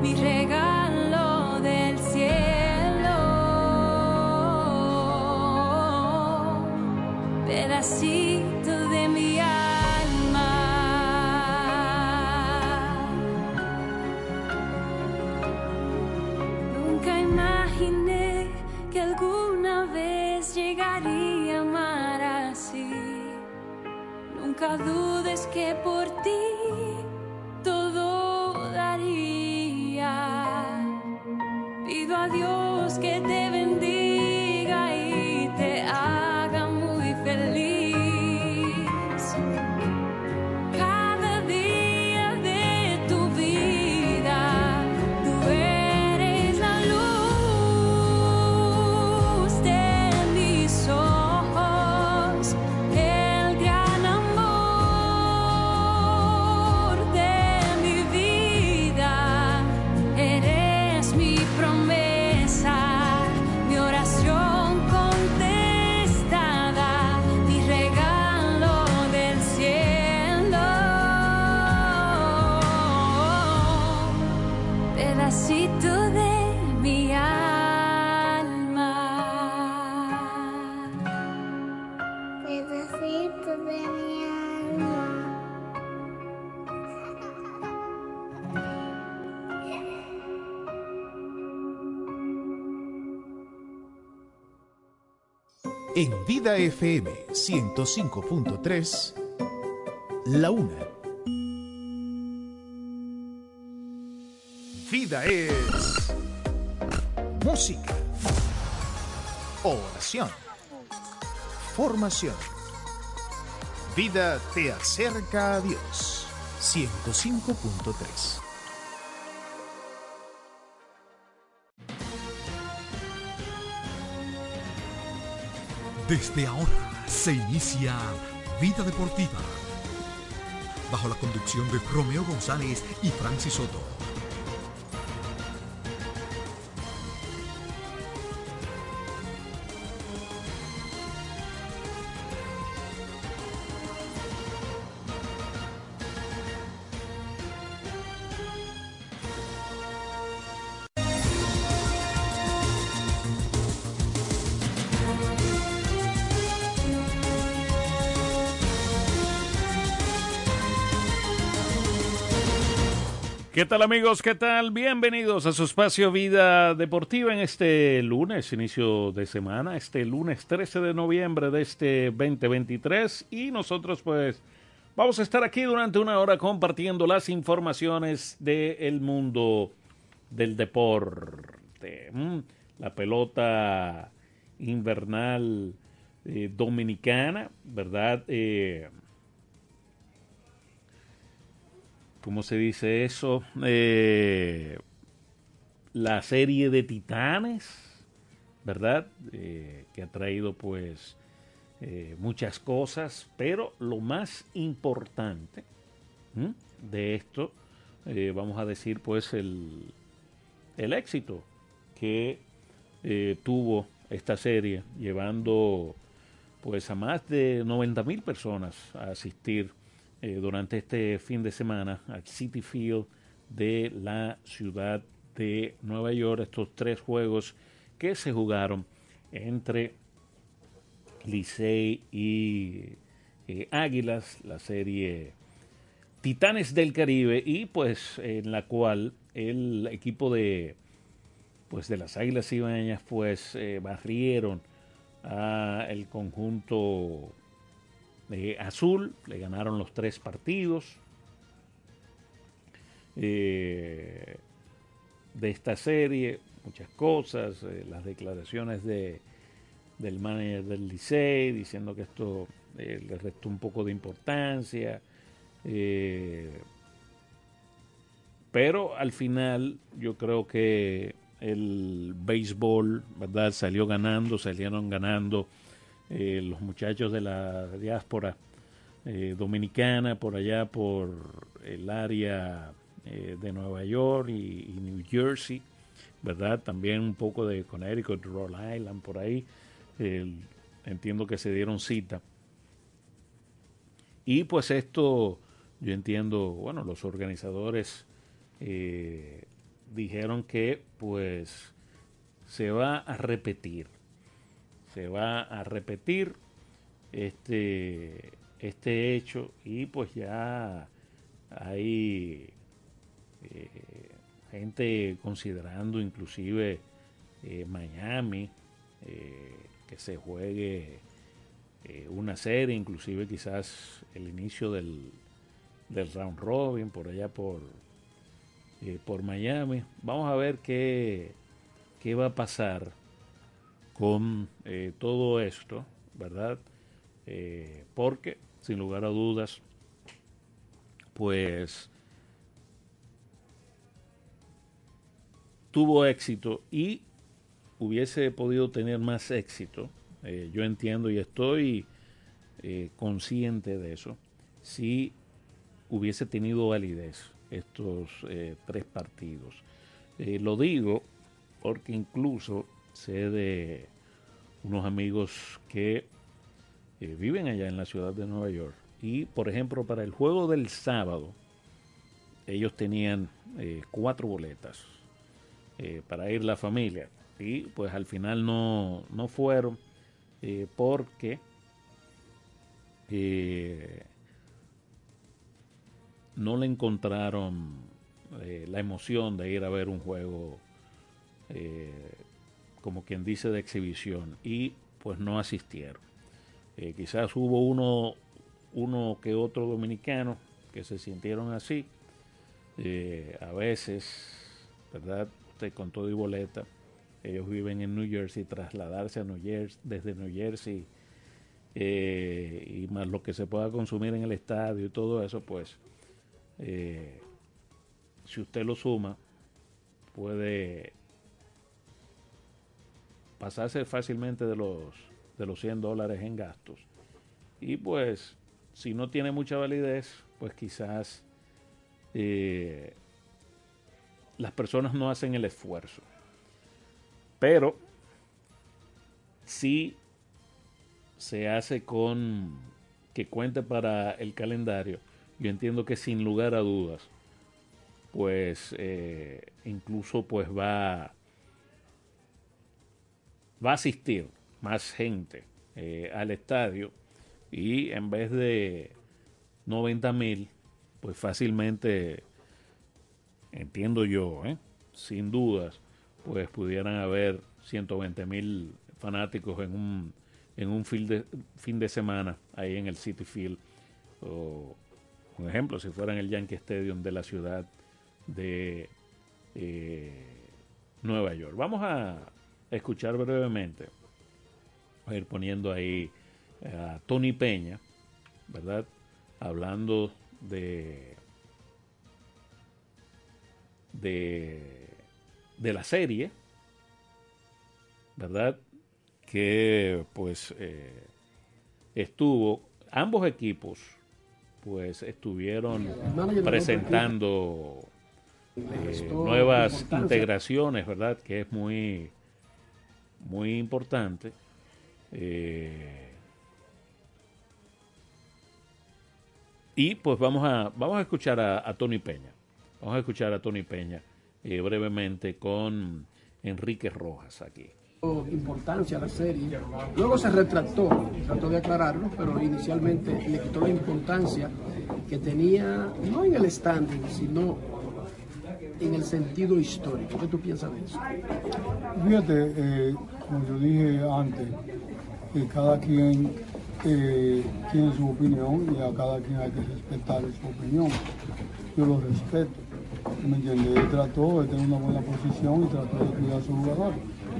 mi 0.00 0.14
regalo 0.14 0.57
En 96.00 96.14
Vida 96.26 96.56
FM 96.56 97.10
105.3, 97.32 99.14
La 100.26 100.52
Una. 100.52 100.86
Vida 104.92 105.24
es 105.24 106.12
música, 107.44 107.96
oración, 109.64 110.30
formación. 111.74 112.36
Vida 113.96 114.40
te 114.54 114.70
acerca 114.70 115.54
a 115.54 115.60
Dios 115.60 116.28
105.3. 116.60 118.37
Desde 126.08 126.46
ahora 126.46 127.04
se 127.06 127.34
inicia 127.34 127.94
Vida 128.62 128.82
Deportiva. 128.82 129.40
Bajo 130.90 131.06
la 131.06 131.14
conducción 131.16 131.70
de 131.70 131.78
Romeo 131.92 132.24
González 132.24 132.82
y 133.02 133.10
Francis 133.10 133.52
Soto. 133.52 133.78
Tal 163.68 163.82
amigos? 163.82 164.22
¿Qué 164.22 164.34
tal? 164.34 164.70
Bienvenidos 164.70 165.44
a 165.44 165.52
su 165.52 165.64
espacio 165.64 166.10
Vida 166.10 166.74
Deportiva 166.74 167.34
en 167.34 167.40
este 167.40 168.02
lunes, 168.02 168.50
inicio 168.54 169.12
de 169.12 169.26
semana, 169.26 169.76
este 169.76 170.06
lunes 170.06 170.46
13 170.46 170.80
de 170.80 170.94
noviembre 170.94 171.50
de 171.50 171.60
este 171.60 172.06
2023 172.06 173.26
y 173.30 173.50
nosotros 173.50 174.00
pues 174.00 174.40
vamos 174.96 175.18
a 175.18 175.22
estar 175.22 175.44
aquí 175.44 175.64
durante 175.64 175.98
una 175.98 176.18
hora 176.18 176.38
compartiendo 176.38 177.06
las 177.06 177.28
informaciones 177.28 178.38
del 178.40 179.02
mundo 179.02 179.70
del 180.30 180.56
deporte. 180.56 182.08
Mm, 182.10 182.38
La 182.78 182.94
pelota 182.94 184.10
invernal 184.60 185.74
eh, 186.24 186.50
dominicana, 186.56 187.50
¿verdad? 187.64 188.24
Eh, 188.28 188.88
¿cómo 192.22 192.42
se 192.42 192.56
dice 192.56 193.04
eso? 193.04 193.42
Eh, 193.64 194.78
la 195.92 196.22
serie 196.22 196.70
de 196.70 196.82
Titanes, 196.82 198.04
¿verdad? 198.64 199.06
Eh, 199.32 199.84
que 199.92 200.02
ha 200.02 200.06
traído 200.06 200.52
pues 200.52 201.16
eh, 201.80 202.16
muchas 202.18 202.58
cosas, 202.58 203.30
pero 203.36 203.74
lo 203.78 203.98
más 203.98 204.44
importante 204.54 205.64
de 206.90 207.16
esto, 207.16 207.52
vamos 208.34 208.58
a 208.58 208.64
decir 208.64 209.00
pues 209.00 209.34
el, 209.34 209.92
el 210.76 210.92
éxito 210.92 211.42
que 211.98 212.38
tuvo 213.42 213.88
esta 214.08 214.36
serie, 214.36 214.84
llevando 214.98 215.96
pues 216.60 216.88
a 216.90 216.94
más 216.94 217.26
de 217.28 217.62
90 217.64 218.04
mil 218.04 218.22
personas 218.22 218.94
a 218.94 219.10
asistir 219.10 219.72
eh, 220.20 220.34
durante 220.40 220.78
este 220.78 221.18
fin 221.18 221.42
de 221.42 221.52
semana 221.52 222.02
al 222.08 222.26
City 222.26 222.62
Field 222.62 223.06
de 223.48 223.92
la 223.94 224.38
ciudad 224.44 225.02
de 225.36 225.76
Nueva 225.82 226.12
York. 226.12 226.42
Estos 226.42 226.74
tres 226.74 227.00
juegos 227.00 227.54
que 227.98 228.14
se 228.14 228.32
jugaron 228.32 228.84
entre 229.32 229.94
Licey 231.24 232.02
y 232.10 232.96
eh, 233.46 233.68
Águilas, 233.70 234.38
la 234.44 234.58
serie 234.58 235.32
Titanes 236.20 236.74
del 236.74 236.92
Caribe 236.92 237.42
y 237.44 237.66
pues 237.66 238.18
en 238.18 238.50
la 238.50 238.66
cual 238.66 239.12
el 239.34 239.86
equipo 239.90 240.34
de 240.34 240.74
pues 241.68 241.86
de 241.88 241.96
las 241.96 242.16
Águilas 242.16 242.52
Ibañas 242.52 243.02
pues 243.08 243.54
eh, 243.54 243.78
barrieron 243.80 244.60
a 245.22 245.86
el 245.88 246.08
conjunto 246.08 247.32
azul, 248.58 249.14
le 249.26 249.38
ganaron 249.38 249.78
los 249.78 249.92
tres 249.92 250.18
partidos 250.18 250.98
eh, 253.20 254.36
de 255.34 255.50
esta 255.50 255.74
serie, 255.74 256.38
muchas 256.64 256.88
cosas, 256.90 257.64
eh, 257.64 257.84
las 257.88 258.04
declaraciones 258.04 258.84
de, 258.84 259.20
del 259.98 260.20
manager 260.20 260.64
del 260.64 260.88
Licey 260.88 261.50
diciendo 261.52 261.96
que 261.96 262.02
esto 262.02 262.46
eh, 262.76 263.04
le 263.04 263.18
restó 263.18 263.48
un 263.48 263.58
poco 263.58 263.82
de 263.82 263.90
importancia, 263.90 265.00
pero 268.52 268.96
al 268.96 269.12
final 269.12 269.78
yo 269.98 270.16
creo 270.16 270.46
que 270.46 271.14
el 271.40 272.14
béisbol, 272.16 273.04
¿verdad? 273.16 273.50
Salió 273.50 273.86
ganando, 273.86 274.38
salieron 274.38 274.88
ganando 274.88 275.48
eh, 276.10 276.40
los 276.42 276.60
muchachos 276.60 277.12
de 277.12 277.20
la 277.20 277.68
diáspora 277.68 278.36
eh, 279.04 279.34
dominicana 279.38 280.18
por 280.18 280.36
allá 280.36 280.66
por 280.66 281.10
el 281.64 281.90
área 281.90 282.72
eh, 283.04 283.36
de 283.40 283.52
Nueva 283.52 283.84
York 283.84 284.28
y, 284.30 284.70
y 284.70 284.80
New 284.80 285.04
Jersey, 285.04 285.62
¿verdad? 286.22 286.60
También 286.60 287.00
un 287.00 287.14
poco 287.14 287.46
de 287.46 287.64
Connecticut, 287.64 288.24
Rhode 288.24 288.76
Island, 288.76 289.02
por 289.02 289.18
ahí. 289.18 289.44
Entiendo 290.84 291.26
que 291.26 291.36
se 291.38 291.52
dieron 291.52 291.80
cita. 291.80 292.22
Y 294.24 294.44
pues 294.44 294.70
esto, 294.70 295.40
yo 295.80 295.92
entiendo, 295.92 296.50
bueno, 296.52 296.84
los 296.84 297.04
organizadores 297.04 298.06
dijeron 299.94 300.44
que 300.44 300.82
pues 300.98 301.74
se 302.46 302.70
va 302.70 302.98
a 302.98 303.16
repetir, 303.16 303.88
se 304.94 305.08
va 305.08 305.42
a 305.42 305.64
repetir 305.64 306.34
este, 307.12 308.32
este 308.58 309.14
hecho 309.14 309.52
y 309.64 309.86
pues 309.86 310.14
ya 310.14 310.88
hay 311.50 312.48
eh, 313.42 313.68
gente 314.50 315.16
considerando 315.22 316.00
inclusive 316.00 316.80
eh, 317.44 317.64
Miami 317.66 318.50
eh, 319.06 319.56
que 319.86 319.98
se 319.98 320.16
juegue 320.16 321.00
una 322.10 322.36
serie, 322.36 322.74
inclusive 322.74 323.26
quizás 323.26 324.04
el 324.14 324.28
inicio 324.28 324.70
del, 324.70 325.10
del 325.88 326.12
round 326.12 326.38
robin 326.38 326.90
por 326.90 327.08
allá 327.08 327.28
por, 327.28 327.62
por 329.06 329.22
Miami. 329.22 329.82
Vamos 330.02 330.30
a 330.30 330.36
ver 330.36 330.58
qué, 330.58 331.32
qué 331.98 332.14
va 332.14 332.26
a 332.26 332.34
pasar 332.34 332.92
con 333.98 334.48
todo 334.98 335.40
esto, 335.40 335.84
¿verdad? 336.14 336.58
porque, 337.94 338.38
sin 338.60 338.78
lugar 338.78 339.04
a 339.04 339.08
dudas, 339.08 339.60
pues 341.14 341.90
tuvo 345.70 346.06
éxito 346.06 346.62
y 346.70 347.02
hubiese 347.78 348.30
podido 348.30 348.70
tener 348.70 348.98
más 348.98 349.30
éxito, 349.30 349.90
eh, 350.22 350.50
yo 350.52 350.64
entiendo 350.64 351.10
y 351.10 351.18
estoy 351.18 351.86
eh, 352.62 352.90
consciente 352.96 353.78
de 353.78 353.92
eso, 353.92 354.16
si 354.62 355.12
hubiese 355.90 356.26
tenido 356.26 356.68
validez 356.68 357.32
estos 357.50 358.10
eh, 358.28 358.56
tres 358.66 358.84
partidos. 358.84 359.62
lo 360.18 360.56
digo 360.56 361.02
porque 361.62 361.92
incluso 361.92 362.66
sé 362.98 363.30
de 363.30 363.88
unos 364.64 364.84
amigos 364.84 365.60
que 365.68 366.04
viven 367.00 367.46
allá 367.46 367.68
en 367.68 367.76
la 367.76 367.84
ciudad 367.84 368.12
de 368.12 368.26
Nueva 368.26 368.50
York 368.50 368.74
y, 369.00 369.26
por 369.26 369.48
ejemplo, 369.48 369.84
para 369.84 370.02
el 370.02 370.10
juego 370.10 370.48
del 370.48 370.68
sábado, 370.68 371.32
ellos 372.46 372.74
tenían 372.74 373.28
cuatro 373.92 374.26
boletas 374.26 374.84
eh, 375.78 376.02
para 376.08 376.30
ir 376.30 376.44
la 376.44 376.56
familia. 376.56 377.08
Y 377.38 377.60
pues 377.60 377.94
al 377.94 378.04
final 378.04 378.44
no, 378.44 379.04
no 379.10 379.28
fueron 379.28 379.78
eh, 380.42 380.66
porque 380.74 381.38
eh, 383.10 384.02
no 386.34 386.56
le 386.56 386.66
encontraron 386.66 387.86
la 388.66 388.78
emoción 388.78 389.38
de 389.38 389.50
ir 389.50 389.64
a 389.64 389.70
ver 389.70 389.88
un 389.88 390.00
juego 390.00 390.58
como 392.80 393.04
quien 393.04 393.24
dice 393.24 393.50
de 393.50 393.58
exhibición 393.58 394.36
y 394.44 394.72
pues 395.02 395.18
no 395.18 395.38
asistieron. 395.38 396.02
quizás 396.96 397.34
hubo 397.36 397.66
uno, 397.66 398.14
uno 398.72 399.18
que 399.22 399.34
otro 399.34 399.66
dominicano 399.66 400.36
que 400.72 400.84
se 400.84 400.98
sintieron 400.98 401.52
así. 401.52 401.84
a 403.40 403.52
veces, 403.52 404.36
¿verdad? 404.92 405.28
con 405.74 405.90
todo 405.90 406.08
y 406.08 406.12
boleta. 406.12 406.64
Ellos 407.24 407.48
viven 407.48 407.80
en 407.80 407.94
New 407.96 408.08
Jersey, 408.08 408.44
trasladarse 408.44 409.20
a 409.20 409.24
New 409.24 409.42
Jersey, 409.42 409.80
desde 409.82 410.14
New 410.14 410.32
Jersey 410.32 410.86
eh, 411.74 412.64
y 412.66 412.92
más 412.92 413.08
lo 413.08 413.22
que 413.22 413.34
se 413.34 413.46
pueda 413.46 413.70
consumir 413.70 414.14
en 414.14 414.22
el 414.22 414.32
estadio 414.32 414.86
y 414.86 414.88
todo 414.88 415.22
eso, 415.24 415.40
pues 415.40 415.76
eh, 416.58 417.20
si 418.24 418.40
usted 418.40 418.64
lo 418.64 418.76
suma, 418.76 419.16
puede 420.14 420.92
pasarse 423.38 423.84
fácilmente 423.84 424.44
de 424.44 424.56
los, 424.56 424.94
de 425.36 425.46
los 425.46 425.60
100 425.60 425.80
dólares 425.80 426.20
en 426.22 426.36
gastos. 426.36 426.80
Y 427.60 427.76
pues, 427.76 428.36
si 428.72 428.94
no 428.94 429.10
tiene 429.10 429.32
mucha 429.32 429.56
validez, 429.56 430.24
pues 430.38 430.54
quizás 430.54 431.24
eh, 432.14 432.94
las 434.36 434.52
personas 434.52 434.94
no 434.94 435.10
hacen 435.10 435.34
el 435.34 435.44
esfuerzo. 435.44 436.02
Pero 437.38 437.76
si 439.44 439.96
se 441.18 441.48
hace 441.48 441.84
con 441.84 442.58
que 443.12 443.26
cuente 443.26 443.62
para 443.64 444.12
el 444.12 444.32
calendario. 444.32 445.00
Yo 445.40 445.50
entiendo 445.50 445.84
que 445.84 445.96
sin 445.96 446.22
lugar 446.22 446.54
a 446.54 446.60
dudas, 446.60 447.08
pues 448.12 448.74
eh, 448.78 449.42
incluso 449.64 450.22
pues 450.22 450.48
va, 450.48 451.14
va 453.64 453.72
a 453.72 453.74
asistir 453.74 454.28
más 454.60 454.92
gente 454.92 455.44
eh, 455.76 456.10
al 456.14 456.30
estadio 456.30 456.90
y 457.50 457.90
en 457.90 458.10
vez 458.10 458.30
de 458.30 458.90
90 459.66 460.12
mil, 460.12 460.48
pues 461.00 461.16
fácilmente 461.16 462.22
entiendo 463.52 464.04
yo, 464.04 464.44
¿eh? 464.44 464.56
sin 464.92 465.30
dudas, 465.30 465.80
pues 466.24 466.48
pudieran 466.48 466.96
haber 466.96 467.40
120 467.62 468.26
mil 468.26 468.74
fanáticos 468.98 469.60
en 469.60 469.72
un, 469.72 470.12
en 470.56 470.68
un 470.68 470.84
fin 470.84 471.06
de, 471.06 471.24
fin 471.56 471.78
de 471.78 471.88
semana 471.88 472.36
ahí 472.54 472.76
en 472.76 472.86
el 472.86 472.96
City 472.96 473.24
Field. 473.24 473.58
O, 474.20 474.76
un 475.38 475.48
ejemplo, 475.48 475.78
si 475.78 475.90
fuera 475.90 476.12
en 476.12 476.18
el 476.18 476.28
Yankee 476.28 476.56
Stadium 476.56 477.02
de 477.02 477.12
la 477.12 477.22
ciudad 477.22 477.64
de 478.26 478.88
eh, 479.54 480.12
Nueva 481.02 481.32
York. 481.34 481.54
Vamos 481.56 481.80
a 481.82 482.18
escuchar 482.70 483.16
brevemente, 483.16 483.88
ir 485.10 485.26
poniendo 485.26 485.72
ahí 485.72 486.10
a 486.64 487.00
Tony 487.06 487.32
Peña, 487.32 487.78
¿verdad? 488.48 488.84
Hablando 489.40 490.12
de 490.40 491.18
de, 494.00 495.72
la 495.72 495.82
serie, 495.82 496.30
¿verdad? 498.16 498.56
Que 499.26 500.04
pues 500.12 500.54
eh, 500.58 501.04
estuvo, 501.94 502.62
ambos 502.90 503.26
equipos 503.26 503.78
pues 504.64 505.02
estuvieron 505.02 505.88
presentando 506.44 507.80
eh, 508.56 509.08
nuevas 509.10 509.86
integraciones, 509.90 510.86
¿verdad? 510.86 511.18
Que 511.18 511.42
es 511.42 511.52
muy, 511.52 512.10
muy 513.28 513.58
importante. 513.58 514.32
Eh, 515.12 516.10
y 519.76 519.94
pues 519.94 520.18
vamos 520.18 520.44
a, 520.44 520.72
vamos 520.76 520.98
a 520.98 521.02
escuchar 521.02 521.40
a 521.40 521.72
Tony 521.76 521.98
Peña. 521.98 522.32
Vamos 522.80 522.96
a 522.96 522.98
escuchar 523.00 523.32
a 523.32 523.40
Tony 523.40 523.62
Peña 523.62 524.02
eh, 524.44 524.60
brevemente 524.60 525.36
con 525.36 526.06
Enrique 526.42 526.90
Rojas 526.90 527.42
aquí. 527.42 527.66
Importancia 528.02 528.96
a 528.96 529.00
la 529.00 529.08
serie. 529.08 529.58
Luego 529.96 530.16
se 530.16 530.30
retractó, 530.30 531.10
trató 531.26 531.48
de 531.48 531.56
aclararlo, 531.56 532.08
pero 532.16 532.40
inicialmente 532.40 533.12
le 533.28 533.40
quitó 533.40 533.62
la 533.62 533.70
importancia 533.70 534.48
que 535.08 535.18
tenía, 535.18 535.92
no 536.10 536.24
en 536.24 536.36
el 536.36 536.48
standing, 536.48 537.08
sino 537.08 537.58
en 538.80 538.94
el 538.94 539.02
sentido 539.02 539.58
histórico. 539.58 540.16
¿Qué 540.16 540.28
tú 540.28 540.38
piensas 540.38 540.72
de 540.72 540.84
eso? 540.84 541.00
Fíjate, 542.06 542.52
eh, 542.56 542.94
como 543.28 543.46
yo 543.46 543.58
dije 543.58 544.00
antes, 544.10 544.48
cada 545.52 545.78
quien 545.78 546.32
eh, 546.84 547.44
tiene 547.70 547.96
su 547.96 548.10
opinión 548.10 548.76
y 548.76 548.82
a 548.82 548.94
cada 548.96 549.20
quien 549.20 549.36
hay 549.36 549.50
que 549.50 549.60
respetar 549.60 550.22
su 550.22 550.48
opinión. 550.48 550.88
Yo 551.76 551.86
lo 551.86 552.00
respeto 552.00 552.68
¿me 553.26 553.36
entiendes? 553.36 553.76
Él 553.76 553.88
trató 553.90 554.42
de 554.42 554.48
tener 554.48 554.66
una 554.66 554.78
buena 554.78 555.00
posición 555.00 555.64
y 555.64 555.66
trató 555.66 555.98
de 555.98 556.10
cuidar 556.12 556.38
a 556.38 556.42
su 556.42 556.52
jugador. 556.52 556.92